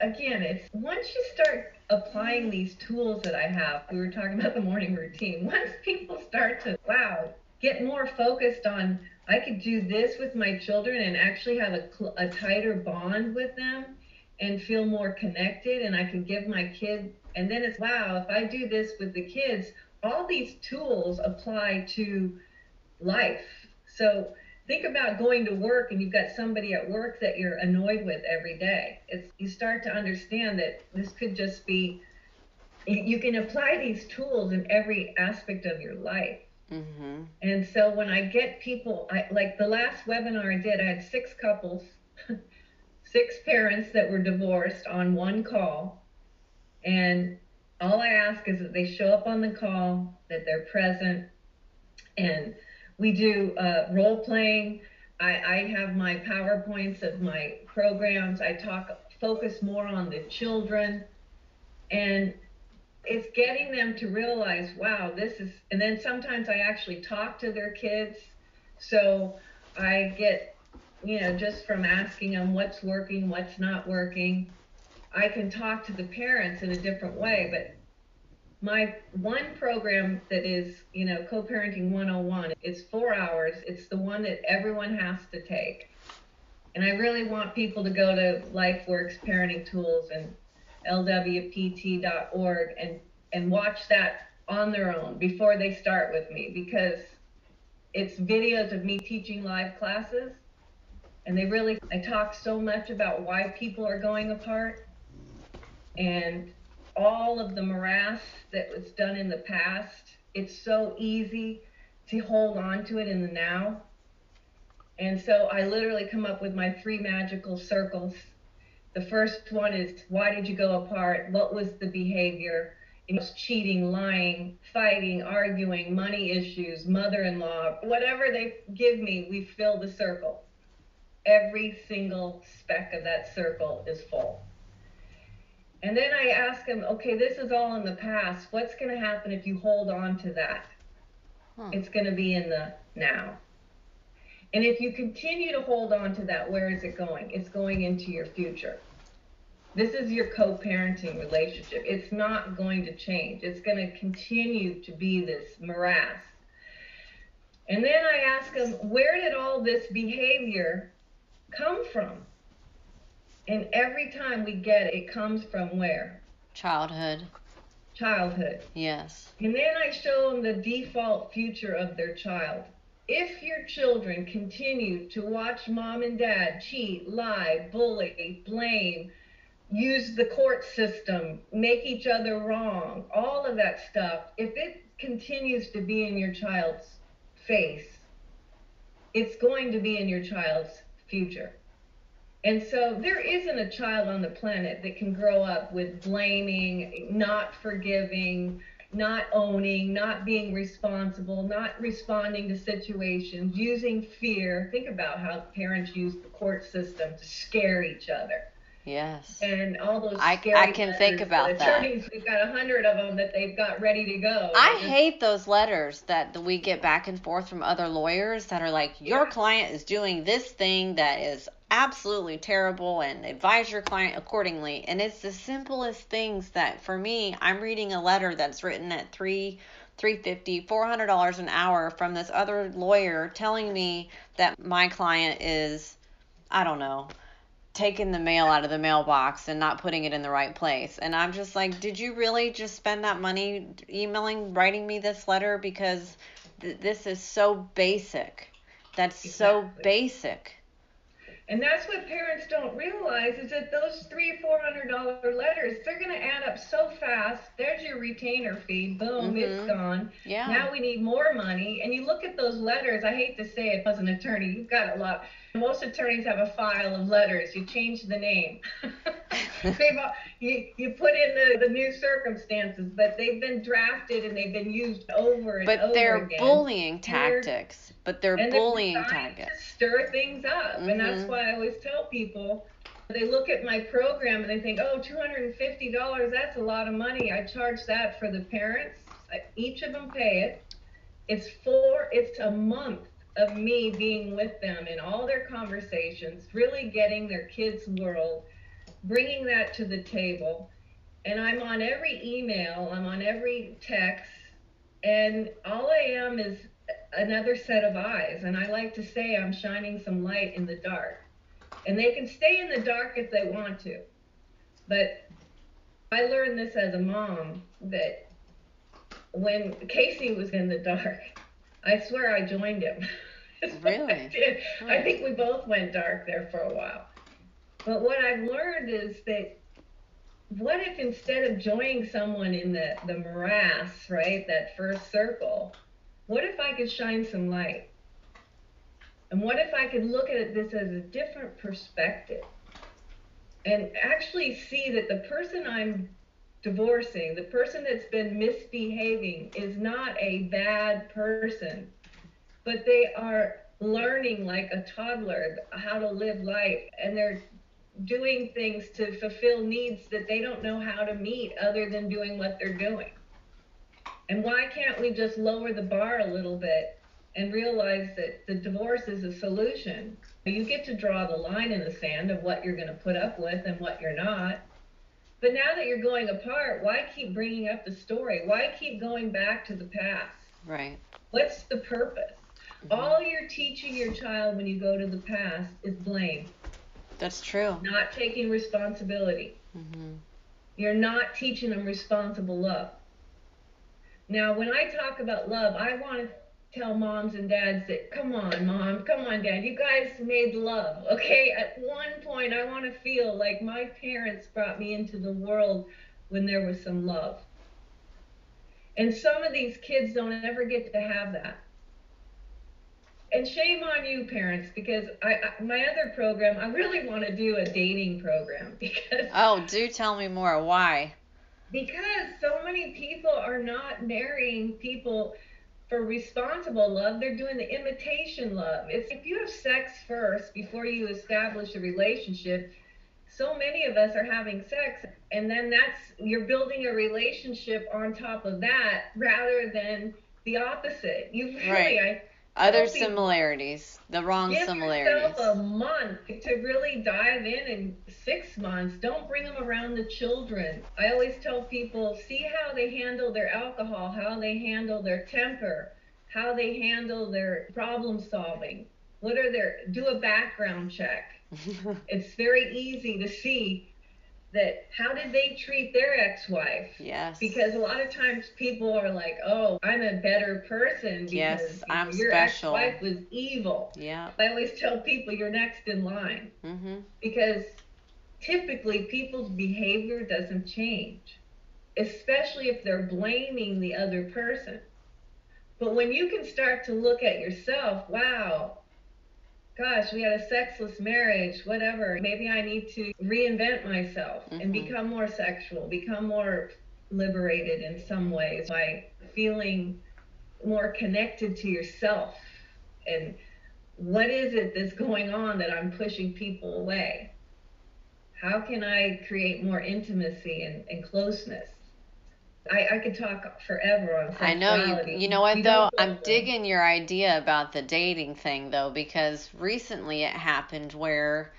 [0.00, 4.54] Again, it's once you start applying these tools that I have, we were talking about
[4.54, 5.44] the morning routine.
[5.52, 7.28] Once people start to, wow,
[7.60, 8.98] get more focused on,
[9.28, 13.54] I could do this with my children and actually have a, a tighter bond with
[13.56, 13.96] them
[14.40, 18.28] and feel more connected, and I can give my kid, and then it's, wow, if
[18.28, 22.32] I do this with the kids, all these tools apply to
[23.00, 23.44] life.
[23.86, 24.32] So
[24.66, 28.22] think about going to work and you've got somebody at work that you're annoyed with
[28.24, 28.98] every day.
[29.08, 32.00] It's you start to understand that this could just be
[32.86, 36.38] you can apply these tools in every aspect of your life.
[36.72, 37.22] Mm-hmm.
[37.42, 41.02] And so when I get people, I, like the last webinar I did, I had
[41.02, 41.82] six couples,
[43.04, 46.02] six parents that were divorced on one call.
[46.84, 47.36] And
[47.80, 51.26] all I ask is that they show up on the call, that they're present,
[52.16, 52.54] and
[52.98, 54.80] we do uh, role playing.
[55.20, 58.40] I, I have my PowerPoints of my programs.
[58.40, 61.04] I talk, focus more on the children.
[61.90, 62.34] And
[63.04, 67.52] it's getting them to realize, wow, this is, and then sometimes I actually talk to
[67.52, 68.16] their kids.
[68.78, 69.38] So
[69.78, 70.56] I get,
[71.02, 74.50] you know, just from asking them what's working, what's not working,
[75.14, 77.48] I can talk to the parents in a different way.
[77.50, 77.76] But
[78.60, 83.56] my one program that is, you know, co-parenting 101, it's four hours.
[83.66, 85.88] It's the one that everyone has to take.
[86.74, 90.34] And I really want people to go to LifeWorks Parenting Tools and
[90.90, 93.00] lwpt.org and,
[93.32, 97.00] and watch that on their own before they start with me because
[97.94, 100.32] it's videos of me teaching live classes.
[101.24, 104.86] And they really, I talk so much about why people are going apart.
[105.96, 106.52] And
[106.96, 108.20] all of the morass
[108.52, 110.16] that was done in the past.
[110.34, 111.62] It's so easy
[112.08, 113.82] to hold on to it in the now.
[114.98, 118.14] And so I literally come up with my three magical circles.
[118.94, 121.30] The first one is why did you go apart?
[121.30, 122.74] What was the behavior?
[123.08, 129.26] It was cheating, lying, fighting, arguing, money issues, mother in law, whatever they give me,
[129.30, 130.42] we fill the circle.
[131.26, 134.42] Every single speck of that circle is full.
[135.82, 138.48] And then I ask him, okay, this is all in the past.
[138.50, 140.66] What's going to happen if you hold on to that?
[141.56, 141.70] Huh.
[141.72, 143.36] It's going to be in the now.
[144.54, 147.30] And if you continue to hold on to that, where is it going?
[147.30, 148.78] It's going into your future.
[149.74, 151.82] This is your co parenting relationship.
[151.86, 156.20] It's not going to change, it's going to continue to be this morass.
[157.68, 160.92] And then I ask them, where did all this behavior
[161.56, 162.12] come from?
[163.48, 166.20] And every time we get it, it comes from where?
[166.52, 167.26] Childhood.
[167.94, 168.60] Childhood.
[168.74, 169.32] Yes.
[169.40, 172.64] And then I show them the default future of their child.
[173.08, 179.10] If your children continue to watch mom and dad cheat, lie, bully, blame,
[179.70, 185.70] use the court system, make each other wrong, all of that stuff, if it continues
[185.70, 186.86] to be in your child's
[187.46, 187.98] face,
[189.14, 191.52] it's going to be in your child's future.
[192.44, 197.08] And so there isn't a child on the planet that can grow up with blaming,
[197.10, 198.60] not forgiving,
[198.94, 204.68] not owning, not being responsible, not responding to situations, using fear.
[204.70, 208.44] Think about how parents use the court system to scare each other.
[208.84, 209.38] Yes.
[209.40, 211.82] And all those I, I can think about that.
[211.82, 214.50] We've got a hundred of them that they've got ready to go.
[214.56, 218.72] I hate those letters that we get back and forth from other lawyers that are
[218.72, 219.30] like, your yeah.
[219.30, 224.84] client is doing this thing that is absolutely terrible and advise your client accordingly.
[224.86, 229.10] And it's the simplest things that for me, I'm reading a letter that's written at
[229.10, 229.58] three,
[229.96, 234.88] three fifty, four hundred dollars an hour from this other lawyer telling me that my
[234.88, 235.96] client is,
[236.50, 237.08] I don't know,
[237.72, 240.98] taking the mail out of the mailbox and not putting it in the right place.
[240.98, 245.26] And I'm just like, did you really just spend that money emailing, writing me this
[245.26, 246.18] letter because
[246.60, 248.48] th- this is so basic.
[248.94, 249.70] That's exactly.
[249.72, 250.61] so basic.
[251.48, 255.98] And that's what parents don't realize is that those three, four hundred dollar letters, they're
[255.98, 257.42] gonna add up so fast.
[257.58, 259.36] There's your retainer fee, boom, mm-hmm.
[259.38, 260.10] it's gone.
[260.24, 260.46] Yeah.
[260.46, 261.80] Now we need more money.
[261.82, 264.70] And you look at those letters, I hate to say it as an attorney, you've
[264.70, 265.24] got a lot
[265.54, 267.54] most attorneys have a file of letters.
[267.54, 268.60] You change the name.
[270.42, 274.72] you, you put in the, the new circumstances, but they've been drafted and they've been
[274.72, 276.40] used over and but over they're again.
[276.40, 277.92] bullying tactics.
[278.04, 279.72] They're, but they're bullying they're tactics.
[279.74, 280.80] stir things up.
[280.80, 280.88] Mm-hmm.
[280.88, 281.30] And that's mm-hmm.
[281.30, 282.66] why I always tell people
[283.08, 287.30] they look at my program and they think, oh, $250, that's a lot of money.
[287.30, 288.98] I charge that for the parents.
[289.54, 290.74] Each of them pay it.
[291.28, 296.90] It's four, it's a month of me being with them in all their conversations, really
[296.92, 298.42] getting their kids' world,
[299.04, 300.70] bringing that to the table.
[301.24, 304.30] And I'm on every email, I'm on every text,
[305.04, 306.58] and all I am is
[307.16, 308.42] another set of eyes.
[308.44, 311.22] And I like to say I'm shining some light in the dark.
[311.86, 314.00] And they can stay in the dark if they want to.
[314.88, 315.28] But
[316.10, 318.28] I learned this as a mom that
[319.32, 321.18] when Casey was in the dark,
[321.84, 323.06] I swear I joined him.
[323.80, 324.12] Really?
[324.12, 324.58] I, did.
[324.88, 327.06] I think we both went dark there for a while.
[327.84, 329.58] But what I've learned is that
[330.58, 335.74] what if instead of joining someone in the, the morass, right, that first circle,
[336.26, 337.88] what if I could shine some light?
[339.30, 342.44] And what if I could look at this as a different perspective
[343.64, 346.08] and actually see that the person I'm
[346.62, 351.90] divorcing, the person that's been misbehaving, is not a bad person,
[352.64, 357.42] but they are learning like a toddler how to live life and they're
[358.04, 362.38] doing things to fulfill needs that they don't know how to meet other than doing
[362.38, 363.10] what they're doing.
[364.28, 366.98] And why can't we just lower the bar a little bit
[367.36, 370.16] and realize that the divorce is a solution?
[370.44, 373.16] You get to draw the line in the sand of what you're going to put
[373.16, 374.60] up with and what you're not.
[375.40, 378.42] But now that you're going apart, why keep bringing up the story?
[378.46, 380.36] Why keep going back to the past?
[380.66, 380.98] Right.
[381.30, 382.32] What's the purpose?
[382.86, 382.92] Mm-hmm.
[382.92, 386.46] All you're teaching your child when you go to the past is blame.
[387.18, 387.78] That's true.
[387.82, 389.56] Not taking responsibility.
[389.76, 390.14] Mm-hmm.
[390.76, 392.90] You're not teaching them responsible love.
[394.28, 396.28] Now, when I talk about love, I want to
[396.78, 401.04] tell moms and dads that, come on, mom, come on, dad, you guys made love,
[401.12, 401.54] okay?
[401.56, 405.86] At one point, I want to feel like my parents brought me into the world
[406.30, 407.40] when there was some love.
[408.96, 411.58] And some of these kids don't ever get to have that.
[413.34, 417.34] And shame on you, parents, because I, I my other program, I really want to
[417.34, 419.28] do a dating program because.
[419.34, 420.62] Oh, do tell me more.
[420.62, 421.14] Why?
[421.70, 422.04] Because
[422.40, 425.34] so many people are not marrying people
[425.88, 428.86] for responsible love, they're doing the imitation love.
[428.88, 432.72] It's if you have sex first before you establish a relationship,
[433.28, 438.14] so many of us are having sex and then that's you're building a relationship on
[438.14, 440.14] top of that rather than
[440.44, 441.30] the opposite.
[441.32, 441.98] You really right.
[442.00, 442.22] I
[442.56, 445.22] other similarities, the wrong give similarities.
[445.22, 448.96] Give yourself a month to really dive in in six months.
[448.96, 450.82] Don't bring them around the children.
[450.98, 455.92] I always tell people, see how they handle their alcohol, how they handle their temper,
[456.26, 458.86] how they handle their problem solving.
[459.20, 461.32] What are their, do a background check.
[462.08, 463.91] it's very easy to see
[464.52, 466.94] that how did they treat their ex-wife?
[466.98, 467.38] Yes.
[467.38, 471.84] Because a lot of times people are like, "Oh, I'm a better person because yes,
[471.88, 472.76] I'm your special.
[472.76, 474.30] ex-wife was evil." Yeah.
[474.38, 476.50] I always tell people you're next in line.
[476.64, 476.96] Mm-hmm.
[477.22, 477.64] Because
[478.40, 481.38] typically people's behavior doesn't change,
[481.96, 484.80] especially if they're blaming the other person.
[485.78, 488.78] But when you can start to look at yourself, wow,
[489.76, 492.18] gosh, we had a sexless marriage, whatever.
[492.20, 494.60] Maybe I need to reinvent myself mm-hmm.
[494.60, 496.70] and become more sexual, become more
[497.10, 500.00] liberated in some ways by feeling
[500.64, 502.36] more connected to yourself
[503.06, 503.34] and
[503.96, 507.32] what is it that's going on that I'm pushing people away?
[508.40, 511.68] How can I create more intimacy and, and closeness?
[512.70, 514.36] I, I could talk forever on.
[514.40, 515.18] I know you.
[515.18, 515.90] You know what though?
[515.98, 521.52] I'm digging your idea about the dating thing though because recently it happened where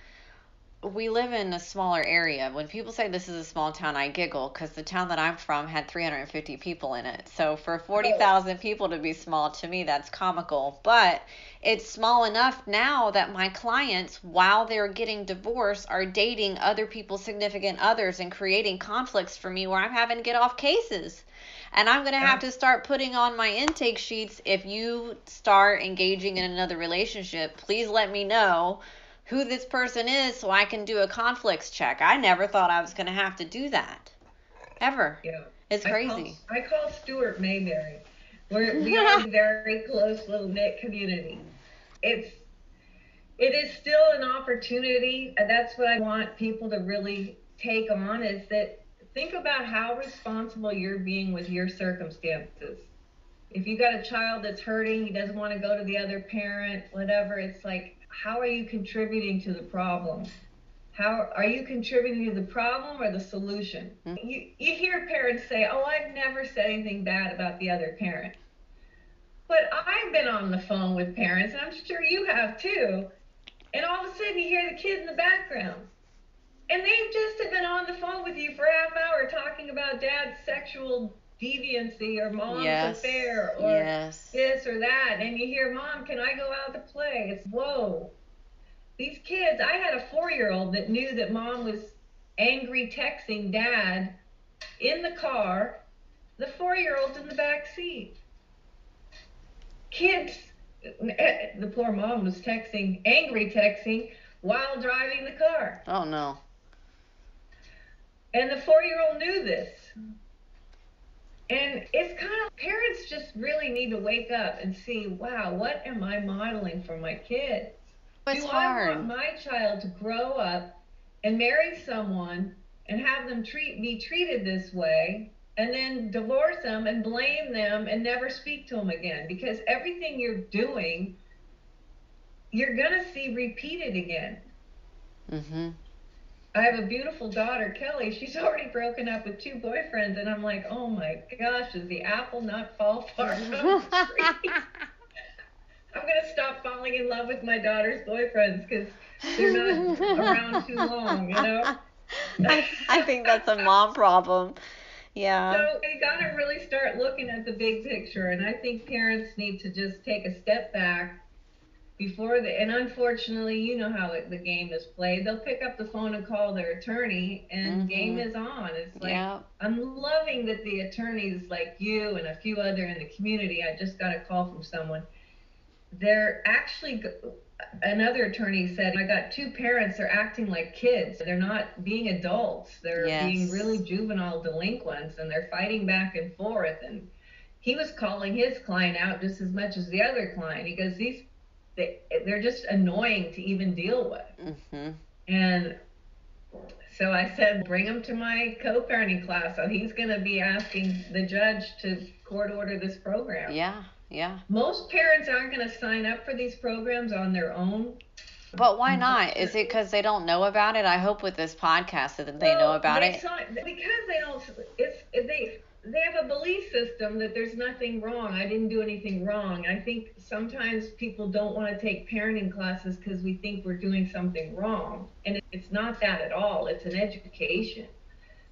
[0.83, 2.51] we live in a smaller area.
[2.51, 5.37] When people say this is a small town, I giggle because the town that I'm
[5.37, 7.29] from had 350 people in it.
[7.35, 10.79] So for 40,000 people to be small, to me, that's comical.
[10.83, 11.21] But
[11.61, 17.23] it's small enough now that my clients, while they're getting divorced, are dating other people's
[17.23, 21.23] significant others and creating conflicts for me where I'm having to get off cases.
[21.71, 25.81] And I'm going to have to start putting on my intake sheets if you start
[25.81, 28.79] engaging in another relationship, please let me know
[29.25, 32.01] who this person is so I can do a conflicts check.
[32.01, 34.11] I never thought I was going to have to do that.
[34.81, 35.19] Ever.
[35.23, 35.43] Yeah.
[35.69, 36.37] It's crazy.
[36.49, 37.99] I call, I call Stuart Mayberry.
[38.51, 41.39] We're, we are a very close little knit community.
[42.01, 42.29] It's
[43.39, 45.33] it is still an opportunity.
[45.37, 50.71] That's what I want people to really take on is that think about how responsible
[50.71, 52.79] you're being with your circumstances.
[53.49, 56.19] If you got a child that's hurting, he doesn't want to go to the other
[56.19, 60.25] parent, whatever, it's like how are you contributing to the problem?
[60.91, 63.91] How are you contributing to the problem or the solution?
[64.05, 64.27] Mm-hmm.
[64.27, 68.35] You you hear parents say, "Oh, I've never said anything bad about the other parent."
[69.47, 73.07] But I've been on the phone with parents, and I'm sure you have too.
[73.73, 75.81] And all of a sudden, you hear the kid in the background.
[76.69, 79.99] And they've just been on the phone with you for a half hour talking about
[79.99, 82.99] dad's sexual deviancy or mom's Yes.
[82.99, 84.31] affair or Yes.
[84.31, 85.17] this or that.
[85.19, 87.27] And you hear, Mom, can I go out to play?
[87.29, 88.11] It's whoa.
[88.97, 91.81] These kids, I had a four year old that knew that mom was
[92.37, 94.13] angry texting dad
[94.79, 95.79] in the car,
[96.37, 98.15] the four year old's in the back seat.
[99.91, 100.37] Kids,
[100.83, 105.81] eh, the poor mom was texting, angry texting while driving the car.
[105.87, 106.37] Oh no.
[108.33, 109.69] And the four year old knew this.
[111.49, 115.81] And it's kind of, parents just really need to wake up and see, wow, what
[115.85, 117.75] am I modeling for my kids?
[118.27, 120.79] It's Do I want my child to grow up
[121.23, 122.55] and marry someone
[122.87, 127.87] and have them treat be treated this way and then divorce them and blame them
[127.87, 131.17] and never speak to them again because everything you're doing
[132.51, 134.37] you're going to see repeated again.
[135.31, 135.73] Mhm.
[136.55, 138.15] I have a beautiful daughter, Kelly.
[138.15, 142.03] She's already broken up with two boyfriends, and I'm like, oh my gosh, does the
[142.03, 144.51] apple not fall far from the tree?
[145.95, 148.87] I'm gonna stop falling in love with my daughter's boyfriends because
[149.37, 151.63] they're not around too long, you know.
[152.47, 154.53] I, I think that's a mom problem.
[155.15, 155.53] Yeah.
[155.53, 159.59] So we gotta really start looking at the big picture, and I think parents need
[159.61, 161.22] to just take a step back
[161.97, 162.61] before the.
[162.61, 165.25] And unfortunately, you know how it, the game is played.
[165.25, 167.89] They'll pick up the phone and call their attorney, and Mhm.
[167.89, 168.71] game is on.
[168.75, 169.39] It's like yeah.
[169.59, 173.63] I'm loving that the attorneys like you and a few other in the community.
[173.63, 175.03] I just got a call from someone.
[175.91, 177.03] They're actually
[177.81, 179.97] another attorney said I got two parents.
[179.97, 181.19] They're acting like kids.
[181.19, 182.79] They're not being adults.
[182.81, 186.77] They're being really juvenile delinquents, and they're fighting back and forth.
[186.81, 187.07] And
[187.59, 190.67] he was calling his client out just as much as the other client.
[190.67, 191.23] He goes, these
[191.75, 194.55] they, they're just annoying to even deal with.
[194.73, 194.93] Mhm.
[195.27, 195.75] And
[196.97, 199.55] so I said, bring him to my co-parenting class.
[199.55, 203.51] So he's going to be asking the judge to court order this program.
[203.51, 203.83] Yeah.
[204.09, 204.39] Yeah.
[204.49, 207.97] Most parents aren't going to sign up for these programs on their own.
[208.55, 209.35] But why not?
[209.37, 210.85] Is it because they don't know about it?
[210.85, 213.21] I hope with this podcast that they know about they it.
[213.21, 214.43] sign- because they don't.
[214.77, 218.33] It's they they have a belief system that there's nothing wrong.
[218.33, 219.65] I didn't do anything wrong.
[219.67, 224.09] I think sometimes people don't want to take parenting classes because we think we're doing
[224.09, 226.67] something wrong, and it's not that at all.
[226.67, 227.87] It's an education.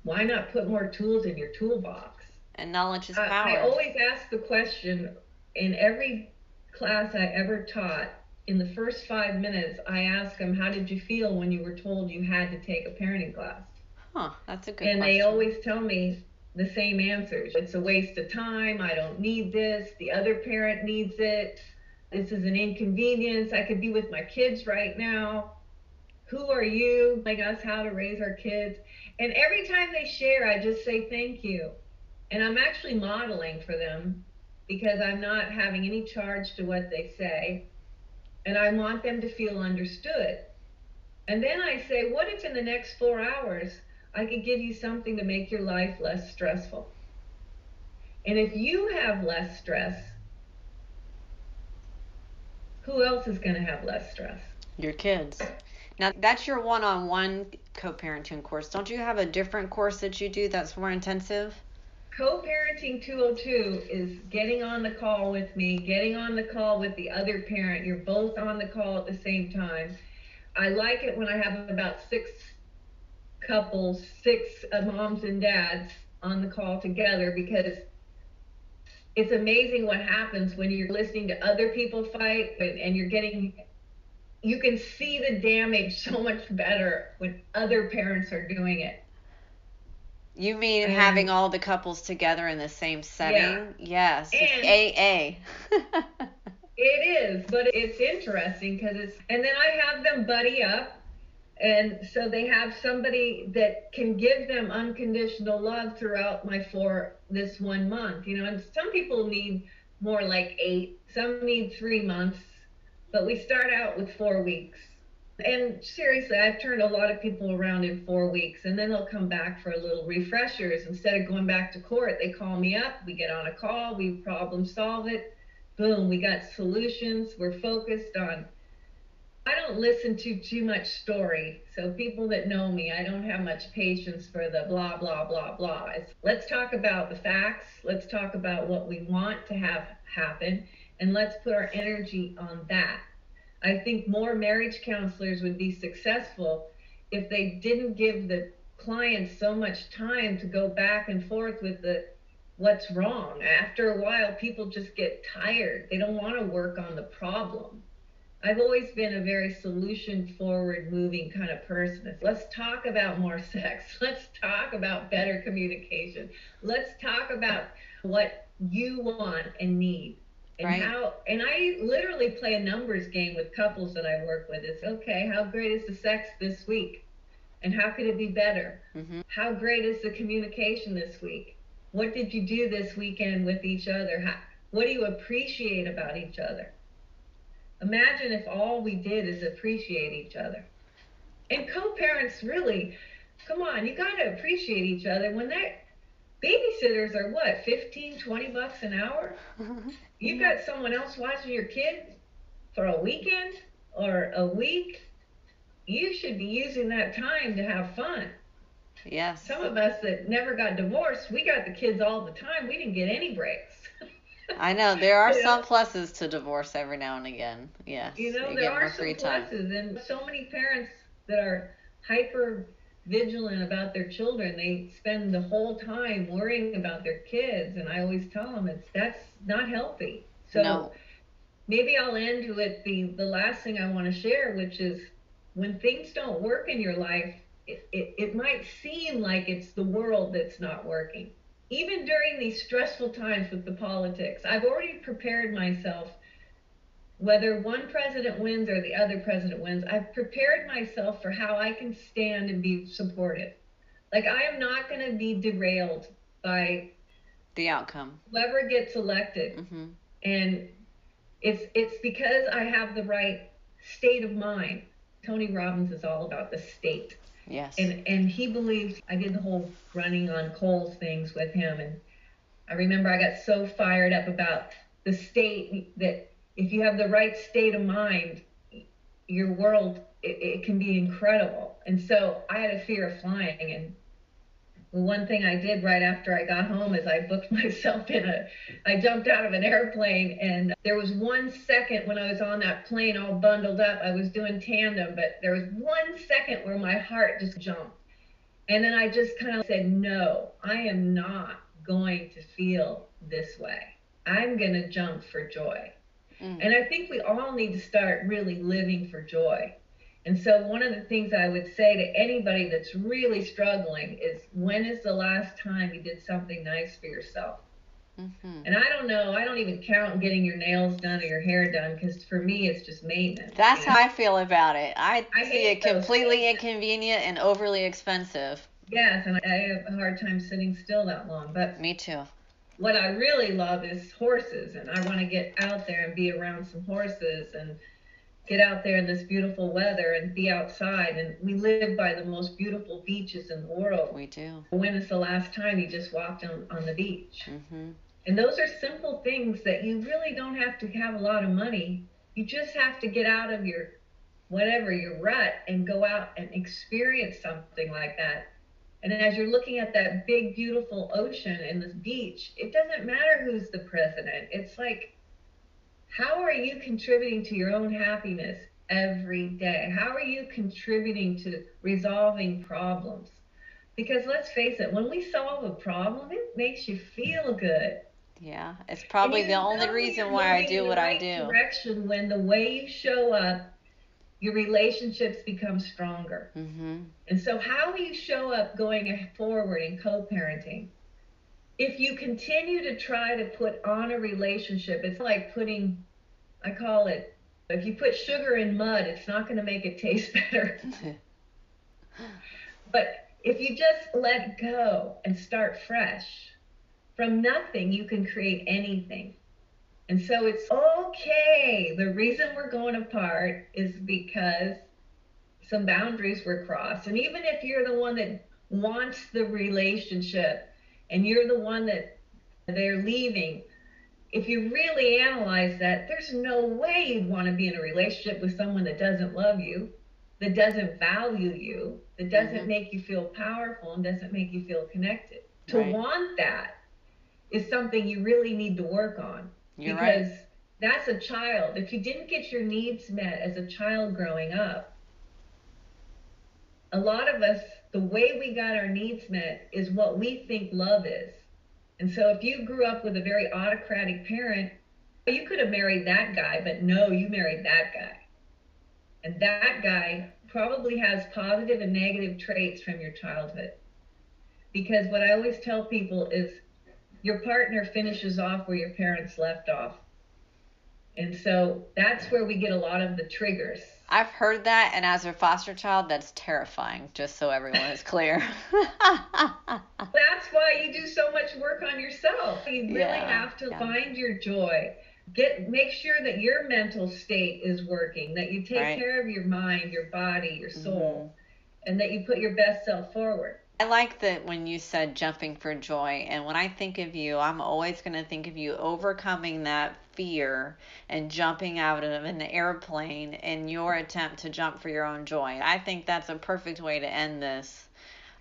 [0.03, 2.25] Why not put more tools in your toolbox?
[2.55, 3.47] And knowledge is I, power.
[3.47, 5.15] I always ask the question
[5.55, 6.31] in every
[6.73, 8.09] class I ever taught.
[8.47, 11.75] In the first five minutes, I ask them, "How did you feel when you were
[11.75, 13.61] told you had to take a parenting class?"
[14.13, 14.31] huh.
[14.47, 14.91] That's a good question.
[14.91, 15.17] and question.
[15.17, 16.23] they always tell me
[16.55, 17.53] the same answers.
[17.55, 18.81] It's a waste of time.
[18.81, 19.89] I don't need this.
[19.99, 21.59] The other parent needs it.
[22.11, 23.53] This is an inconvenience.
[23.53, 25.53] I could be with my kids right now.
[26.25, 27.21] Who are you?
[27.25, 28.77] Like us how to raise our kids.
[29.19, 31.71] And every time they share, I just say thank you.
[32.31, 34.23] And I'm actually modeling for them
[34.67, 37.65] because I'm not having any charge to what they say.
[38.45, 40.39] And I want them to feel understood.
[41.27, 43.73] And then I say, what if in the next four hours
[44.13, 46.89] I could give you something to make your life less stressful?
[48.25, 50.03] And if you have less stress,
[52.81, 54.41] who else is going to have less stress?
[54.77, 55.41] Your kids.
[55.99, 58.69] Now that's your one-on-one co-parenting course.
[58.69, 61.55] Don't you have a different course that you do that's more intensive?
[62.17, 67.09] Co-parenting 202 is getting on the call with me, getting on the call with the
[67.09, 67.85] other parent.
[67.85, 69.97] You're both on the call at the same time.
[70.57, 72.29] I like it when I have about six
[73.45, 75.91] couples, six uh, moms and dads
[76.23, 77.77] on the call together because
[79.15, 83.53] it's amazing what happens when you're listening to other people fight and, and you're getting
[84.43, 89.03] you can see the damage so much better when other parents are doing it.
[90.35, 93.75] You mean And- having all the couples together in the same setting?
[93.77, 94.31] Yes.
[94.33, 94.97] And- It's
[95.71, 96.27] AA.
[96.77, 101.00] It is, but it's interesting because it's, and then I have them buddy up.
[101.61, 107.59] And so they have somebody that can give them unconditional love throughout my four, this
[107.59, 109.63] one month, you know, and some people need
[109.99, 112.39] more like eight, some need three months,
[113.11, 114.79] but we start out with four weeks.
[115.45, 119.05] And seriously, I've turned a lot of people around in four weeks, and then they'll
[119.05, 120.87] come back for a little refreshers.
[120.87, 123.95] Instead of going back to court, they call me up, we get on a call,
[123.95, 125.35] we problem solve it
[125.81, 127.33] boom, we got solutions.
[127.39, 128.45] We're focused on.
[129.43, 131.63] I don't listen to too much story.
[131.75, 135.57] So people that know me, I don't have much patience for the blah blah blah
[135.57, 135.87] blah.
[135.95, 137.65] It's, let's talk about the facts.
[137.83, 140.67] Let's talk about what we want to have happen,
[140.99, 142.99] and let's put our energy on that.
[143.63, 146.67] I think more marriage counselors would be successful
[147.09, 151.81] if they didn't give the clients so much time to go back and forth with
[151.81, 152.05] the
[152.57, 153.41] what's wrong.
[153.41, 155.87] After a while, people just get tired.
[155.89, 157.81] They don't want to work on the problem.
[158.43, 162.17] I've always been a very solution forward moving kind of person.
[162.21, 163.97] Let's talk about more sex.
[164.01, 166.29] Let's talk about better communication.
[166.61, 167.65] Let's talk about
[168.03, 170.17] what you want and need.
[170.59, 170.81] And Right.
[170.81, 174.63] how and I literally play a numbers game with couples that I work with.
[174.63, 177.05] It's okay, how great is the sex this week?
[177.63, 178.81] And how could it be better?
[178.95, 179.23] Mhm.
[179.27, 181.57] How great is the communication this week?
[181.91, 184.19] What did you do this weekend with each other?
[184.19, 184.35] How,
[184.71, 186.73] what do you appreciate about each other?
[187.81, 190.63] Imagine if all we did is appreciate each other.
[191.49, 192.97] And co-parents really,
[193.47, 195.75] come on, you got to appreciate each other when they
[196.43, 199.35] babysitters are what, 15, 20 bucks an hour?
[199.59, 199.89] Mm-hmm.
[200.19, 202.15] You got someone else watching your kid
[202.75, 203.55] for a weekend
[203.91, 205.01] or a week.
[205.85, 208.29] You should be using that time to have fun.
[209.05, 209.45] Yes.
[209.45, 212.67] Some of us that never got divorced, we got the kids all the time.
[212.67, 213.80] We didn't get any breaks.
[214.57, 217.69] I know there are You some pluses to divorce every now and again.
[217.85, 218.17] Yes.
[218.17, 219.43] You know, you there are some free time.
[219.45, 220.91] pluses, and so many parents
[221.27, 221.71] that are
[222.07, 222.67] hyper
[223.05, 224.55] vigilant about their children.
[224.57, 228.87] They spend the whole time worrying about their kids, and I always tell them it's
[228.93, 230.25] that's not healthy.
[230.45, 230.91] So No.
[231.67, 235.01] maybe I'll end with the the last thing I want to share, which is
[235.53, 237.33] when things don't work in your life,
[237.67, 241.31] it, it, it might seem like it's the world that's not working.
[241.71, 246.11] Even during these stressful times with the politics, I've already prepared myself.
[247.17, 251.71] Whether one president wins or the other president wins, I've prepared myself for how I
[251.71, 253.53] can stand and be supportive.
[254.13, 256.07] Like, I am not going to be derailed
[256.43, 256.89] by
[257.55, 258.19] The outcome.
[258.29, 259.85] whoever gets elected hmm
[260.23, 260.67] and
[261.41, 263.49] it's it's because I have the right
[263.95, 264.83] state of mind.
[265.25, 267.17] Tony Robbins is all about the state,
[267.47, 267.75] Yes.
[267.77, 271.99] and and he believed I did the whole running on coals things with him, and
[272.69, 274.71] I remember I got so fired up about
[275.03, 278.41] the state that if you have the right state of mind,
[279.27, 281.77] your world it, it can be incredible.
[281.85, 283.95] And so I had a fear of flying, and
[284.91, 288.47] one thing I did right after I got home is I booked myself in a
[288.85, 292.59] I jumped out of an airplane and there was one second when I was on
[292.59, 294.01] that plane all bundled up.
[294.03, 297.97] I was doing tandem, but there was one second where my heart just jumped.
[298.69, 303.59] And then I just kind of said, No, I am not going to feel this
[303.59, 303.79] way.
[304.25, 305.91] I'm going to jump for joy.
[306.41, 306.59] Mm.
[306.61, 309.75] And I think we all need to start really living for joy.
[310.25, 314.41] And so, one of the things I would say to anybody that's really struggling is
[314.53, 317.59] when is the last time you did something nice for yourself?
[318.17, 321.41] hmm And I don't know, I don't even count getting your nails done or your
[321.41, 323.55] hair done because for me, it's just maintenance.
[323.55, 323.93] That's you know?
[323.93, 324.93] how I feel about it.
[324.97, 326.63] I, I see it completely things.
[326.63, 328.67] inconvenient and overly expensive.
[328.89, 331.53] Yes, and I have a hard time sitting still that long.
[331.53, 332.27] But Me too.
[332.77, 336.31] what I really love is horses, and I want to get out there and be
[336.31, 337.79] around some horses and
[338.51, 341.17] get out there in this beautiful weather and be outside.
[341.17, 344.13] And we live by the most beautiful beaches in the world.
[344.13, 344.65] We do.
[344.71, 347.47] When is the last time you just walked on, on the beach?
[347.47, 347.91] hmm
[348.27, 351.51] And those are simple things that you really don't have to have a lot of
[351.51, 352.03] money.
[352.35, 353.87] You just have to get out of your
[354.49, 358.47] whatever, your rut, and go out and experience something like that.
[359.01, 363.39] And as you're looking at that big, beautiful ocean and this beach, it doesn't matter
[363.43, 364.49] who's the president.
[364.51, 365.13] It's like,
[366.17, 368.57] how are you contributing to your own happiness
[368.89, 369.93] every day?
[369.95, 373.29] How are you contributing to resolving problems?
[373.95, 378.01] Because let's face it, when we solve a problem, it makes you feel good.
[378.39, 378.75] Yeah.
[378.89, 381.45] It's probably the only reason why I do what the I right do.
[381.45, 383.61] Direction when the way you show up,
[384.39, 386.51] your relationships become stronger.
[386.53, 390.89] hmm And so, how will you show up going forward in co-parenting,
[391.83, 396.03] if you continue to try to put on a relationship, it's like putting,
[396.63, 397.35] I call it,
[397.69, 400.79] if you put sugar in mud, it's not going to make it taste better.
[402.91, 406.51] But if you just let go and start fresh,
[407.15, 409.33] from nothing you can create anything.
[410.07, 411.95] And so it's okay.
[411.97, 414.75] The reason we're going apart is because
[415.67, 417.07] some boundaries were crossed.
[417.07, 420.70] And even if you're the one that wants the relationship
[421.11, 422.17] and you're the one that
[422.67, 423.63] they're leaving,
[424.31, 428.41] if you really analyze that, there's no way you'd want to be in a relationship
[428.41, 429.89] with someone that doesn't love you,
[430.39, 432.67] that doesn't value you, that doesn't Mhm.
[432.67, 435.39] make you feel powerful and doesn't make you feel connected.
[435.67, 435.91] To Right.
[435.91, 436.71] want that
[437.51, 440.29] is something you really need to work on You're because right.
[440.79, 441.77] that's a child.
[441.77, 444.97] If you didn't get your needs met as a child growing up,
[446.91, 447.61] a lot of us,
[447.91, 451.33] the way we got our needs met is what we think love is.
[451.99, 454.71] And so if you grew up with a very autocratic parent,
[455.27, 458.17] you could have married that guy, but no, you married that guy.
[459.23, 463.71] And that guy probably has positive and negative traits from your childhood.
[464.73, 466.51] Because what I always tell people is
[467.21, 469.95] your partner finishes off where your parents left off.
[471.17, 473.81] And so that's where we get a lot of the triggers.
[474.11, 478.43] I've heard that, and as a foster child, that's terrifying, just so everyone is clear.
[478.73, 482.59] that's why you do so much work on yourself.
[482.67, 483.79] You really yeah, have to yeah.
[483.79, 484.93] find your joy.
[485.33, 488.99] Get make sure that your mental state is working, that you take right.
[488.99, 491.89] care of your mind, your body, your soul, mm-hmm.
[491.89, 493.59] and that you put your best self forward.
[493.79, 496.27] I like that when you said jumping for joy.
[496.29, 499.95] And when I think of you, I'm always going to think of you overcoming that
[500.21, 500.77] fear
[501.09, 505.59] and jumping out of an airplane in your attempt to jump for your own joy.
[505.63, 507.87] I think that's a perfect way to end this.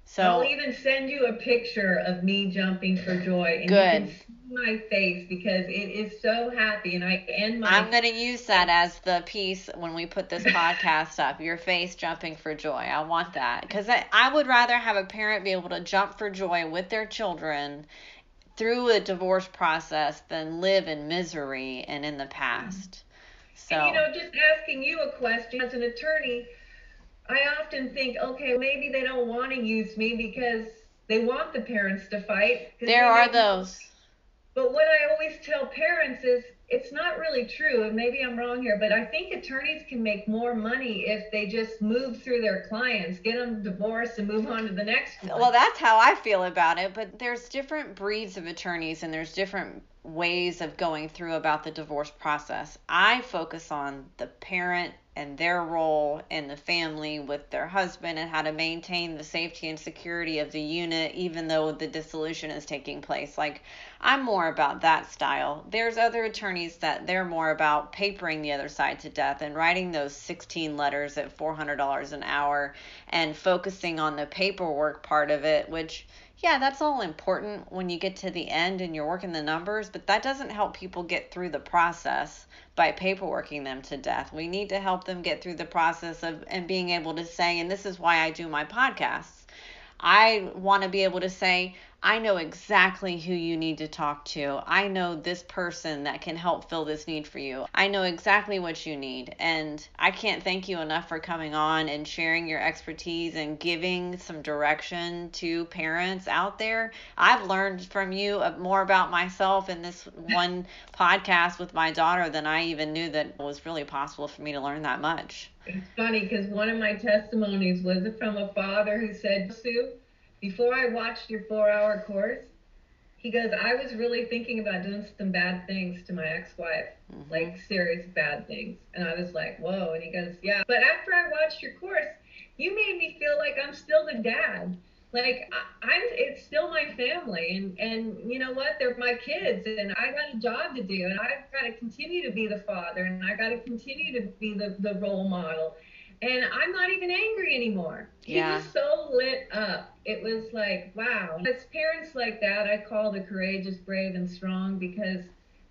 [0.04, 4.02] So I'll even send you a picture of me jumping for joy, and good.
[4.02, 6.96] you can see my face because it is so happy.
[6.96, 7.68] And I end my.
[7.68, 11.40] I'm gonna use that as the piece when we put this podcast up.
[11.40, 12.72] Your face jumping for joy.
[12.72, 16.18] I want that because I, I would rather have a parent be able to jump
[16.18, 17.86] for joy with their children
[18.60, 23.04] through a divorce process than live in misery and in the past.
[23.54, 23.74] So.
[23.74, 26.46] And, you know, just asking you a question as an attorney
[27.30, 30.66] I often think, okay, maybe they don't want to use me because
[31.06, 32.72] they want the parents to fight.
[32.80, 33.78] There are those.
[34.54, 38.62] But what I always tell parents is it's not really true, and maybe I'm wrong
[38.62, 42.64] here, but I think attorneys can make more money if they just move through their
[42.68, 45.40] clients, get them divorced, and move on to the next one.
[45.40, 49.32] Well, that's how I feel about it, but there's different breeds of attorneys and there's
[49.32, 52.78] different ways of going through about the divorce process.
[52.88, 58.30] I focus on the parent and their role in the family with their husband and
[58.30, 62.64] how to maintain the safety and security of the unit even though the dissolution is
[62.64, 63.36] taking place.
[63.36, 63.62] Like
[64.00, 65.64] I'm more about that style.
[65.68, 69.90] There's other attorneys that they're more about papering the other side to death and writing
[69.90, 72.74] those 16 letters at $400 an hour
[73.08, 76.06] and focusing on the paperwork part of it, which
[76.42, 79.90] yeah, that's all important when you get to the end and you're working the numbers,
[79.90, 82.46] but that doesn't help people get through the process
[82.80, 84.32] by paperworking them to death.
[84.32, 87.60] We need to help them get through the process of and being able to say,
[87.60, 89.44] and this is why I do my podcasts.
[90.00, 94.24] I want to be able to say, I know exactly who you need to talk
[94.26, 94.62] to.
[94.66, 97.66] I know this person that can help fill this need for you.
[97.74, 99.34] I know exactly what you need.
[99.38, 104.16] And I can't thank you enough for coming on and sharing your expertise and giving
[104.16, 106.92] some direction to parents out there.
[107.18, 112.46] I've learned from you more about myself in this one podcast with my daughter than
[112.46, 115.50] I even knew that was really possible for me to learn that much.
[115.66, 119.90] It's funny because one of my testimonies was from a father who said, Sue,
[120.40, 122.44] before I watched your four hour course,
[123.16, 126.86] he goes, I was really thinking about doing some bad things to my ex wife,
[127.12, 127.30] mm-hmm.
[127.30, 128.78] like serious bad things.
[128.94, 129.92] And I was like, whoa.
[129.92, 130.62] And he goes, yeah.
[130.66, 132.06] But after I watched your course,
[132.56, 134.76] you made me feel like I'm still the dad.
[135.12, 138.76] Like I, I'm, it's still my family, and and you know what?
[138.78, 142.22] They're my kids, and I got a job to do, and I've got to continue
[142.28, 145.74] to be the father, and I got to continue to be the the role model,
[146.22, 148.08] and I'm not even angry anymore.
[148.24, 148.50] Yeah.
[148.50, 149.96] He was so lit up.
[150.04, 151.38] It was like, wow.
[151.48, 155.24] As parents like that, I call the courageous, brave, and strong because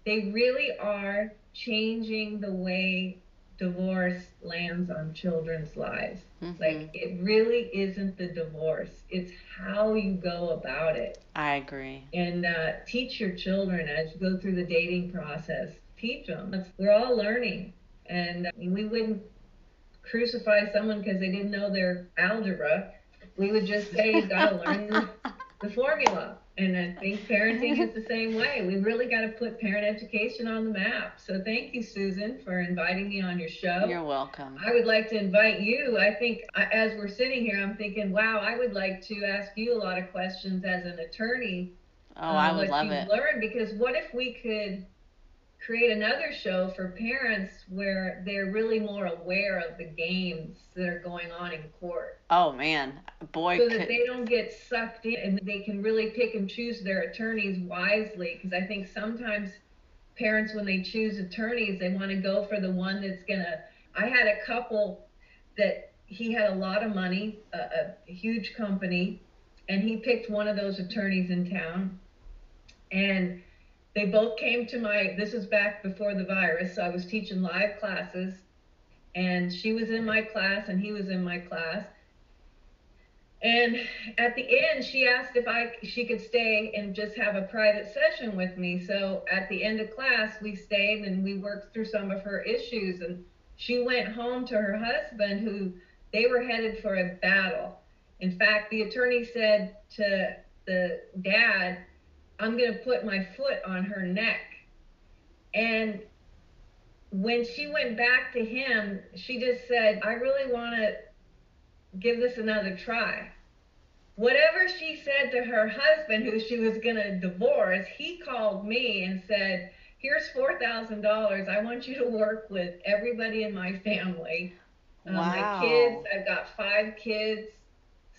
[0.06, 3.18] they really are changing the way
[3.58, 6.22] divorce lands on children's lives.
[6.42, 6.62] Mm-hmm.
[6.62, 11.20] Like, it really isn't the divorce, it's how you go about it.
[11.36, 12.06] I agree.
[12.14, 15.72] And uh, teach your children as you go through the dating process.
[16.00, 16.66] Teach them.
[16.78, 17.74] We're all learning.
[18.06, 19.22] And uh, we wouldn't
[20.10, 22.92] crucify someone because they didn't know their algebra.
[23.38, 25.10] We would just say, you got to learn
[25.62, 26.38] the formula.
[26.58, 28.66] And I think parenting is the same way.
[28.68, 31.18] We really got to put parent education on the map.
[31.26, 33.86] So thank you, Susan, for inviting me on your show.
[33.88, 34.58] You're welcome.
[34.66, 35.98] I would like to invite you.
[35.98, 39.74] I think as we're sitting here, I'm thinking, wow, I would like to ask you
[39.74, 41.72] a lot of questions as an attorney.
[42.18, 43.08] Oh, uh, I would love it.
[43.08, 44.86] Learn because what if we could
[45.70, 50.98] create another show for parents where they're really more aware of the games that are
[50.98, 52.20] going on in court.
[52.32, 53.00] Oh man,
[53.32, 56.82] boy, so that they don't get sucked in and they can really pick and choose
[56.82, 58.40] their attorneys wisely.
[58.42, 59.52] Because I think sometimes
[60.18, 63.60] parents, when they choose attorneys, they want to go for the one that's gonna.
[63.96, 65.06] I had a couple
[65.60, 67.60] that he had a lot of money, a,
[68.08, 69.22] a huge company,
[69.68, 72.00] and he picked one of those attorneys in town,
[72.92, 73.44] and
[73.96, 76.76] they both came to my, this is back before the virus.
[76.76, 78.34] So I was teaching live classes
[79.16, 81.86] and she was in my class and he was in my class.
[83.42, 83.78] And
[84.18, 87.88] at the end, she asked if I she could stay and just have a private
[87.94, 88.78] session with me.
[88.80, 92.42] So at the end of class, we stayed and we worked through some of her
[92.42, 93.00] issues.
[93.00, 93.24] And
[93.56, 95.72] she went home to her husband, who
[96.12, 97.80] they were headed for a battle.
[98.20, 100.36] In fact, the attorney said to
[100.66, 101.78] the dad,
[102.40, 104.42] "I'm going to put my foot on her neck."
[105.54, 106.02] And
[107.12, 110.94] when she went back to him, she just said, I really want to
[112.00, 113.32] give this another try.
[114.16, 119.04] Whatever she said to her husband, who she was going to divorce, he called me
[119.04, 121.50] and said, Here's $4,000.
[121.50, 124.54] I want you to work with everybody in my family.
[125.06, 125.60] Um, wow.
[125.60, 127.48] My kids, I've got five kids.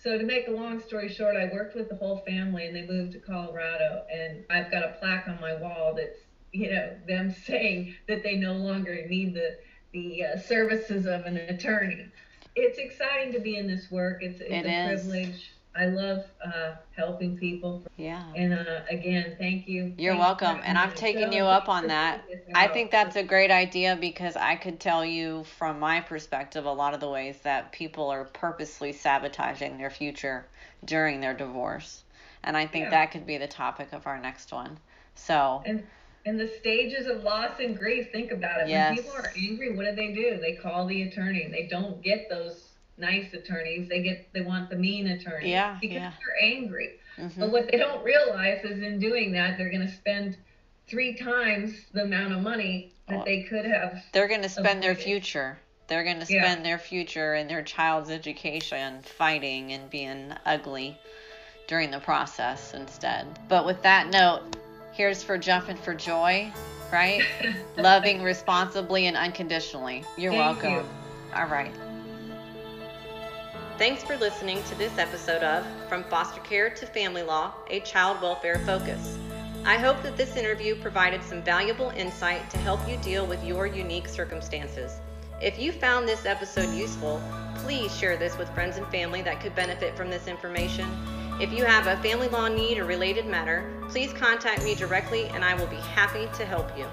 [0.01, 2.85] So, to make a long story short, I worked with the whole family and they
[2.87, 4.03] moved to Colorado.
[4.11, 6.17] And I've got a plaque on my wall that's
[6.51, 9.57] you know them saying that they no longer need the
[9.93, 12.07] the uh, services of an attorney.
[12.55, 14.23] It's exciting to be in this work.
[14.23, 15.03] It's, it's it a is.
[15.03, 15.51] privilege.
[15.73, 17.83] I love uh, helping people.
[17.95, 18.23] Yeah.
[18.35, 19.93] And uh, again, thank you.
[19.97, 20.59] You're welcome.
[20.63, 22.25] And I've taken you up on that.
[22.53, 26.71] I think that's a great idea because I could tell you from my perspective a
[26.71, 30.45] lot of the ways that people are purposely sabotaging their future
[30.83, 32.03] during their divorce.
[32.43, 32.91] And I think yeah.
[32.91, 34.77] that could be the topic of our next one.
[35.15, 35.63] So.
[35.65, 35.83] And
[36.25, 38.11] and the stages of loss and grief.
[38.11, 38.67] Think about it.
[38.69, 38.95] Yes.
[38.95, 40.37] When people are angry, what do they do?
[40.39, 41.47] They call the attorney.
[41.51, 42.70] They don't get those
[43.01, 43.89] nice attorneys.
[43.89, 45.51] They get they want the mean attorney.
[45.51, 45.77] Yeah.
[45.81, 46.11] Because yeah.
[46.19, 46.99] they're angry.
[47.17, 47.39] Mm-hmm.
[47.39, 50.37] But what they don't realize is in doing that, they're going to spend
[50.87, 54.01] three times the amount of money that well, they could have.
[54.13, 55.59] They're going to spend their future.
[55.87, 56.63] They're going to spend yeah.
[56.63, 60.97] their future and their child's education fighting and being ugly
[61.67, 63.27] during the process instead.
[63.49, 64.55] But with that note,
[64.93, 66.51] Here's for jumping for joy,
[66.91, 67.23] right?
[67.77, 70.03] Loving responsibly and unconditionally.
[70.17, 70.73] You're Thank welcome.
[70.73, 71.33] You.
[71.33, 71.73] All right.
[73.81, 78.21] Thanks for listening to this episode of From Foster Care to Family Law, a Child
[78.21, 79.17] Welfare Focus.
[79.65, 83.65] I hope that this interview provided some valuable insight to help you deal with your
[83.65, 84.99] unique circumstances.
[85.41, 87.19] If you found this episode useful,
[87.55, 90.87] please share this with friends and family that could benefit from this information
[91.41, 95.43] if you have a family law need or related matter, please contact me directly and
[95.43, 96.85] I will be happy to help you.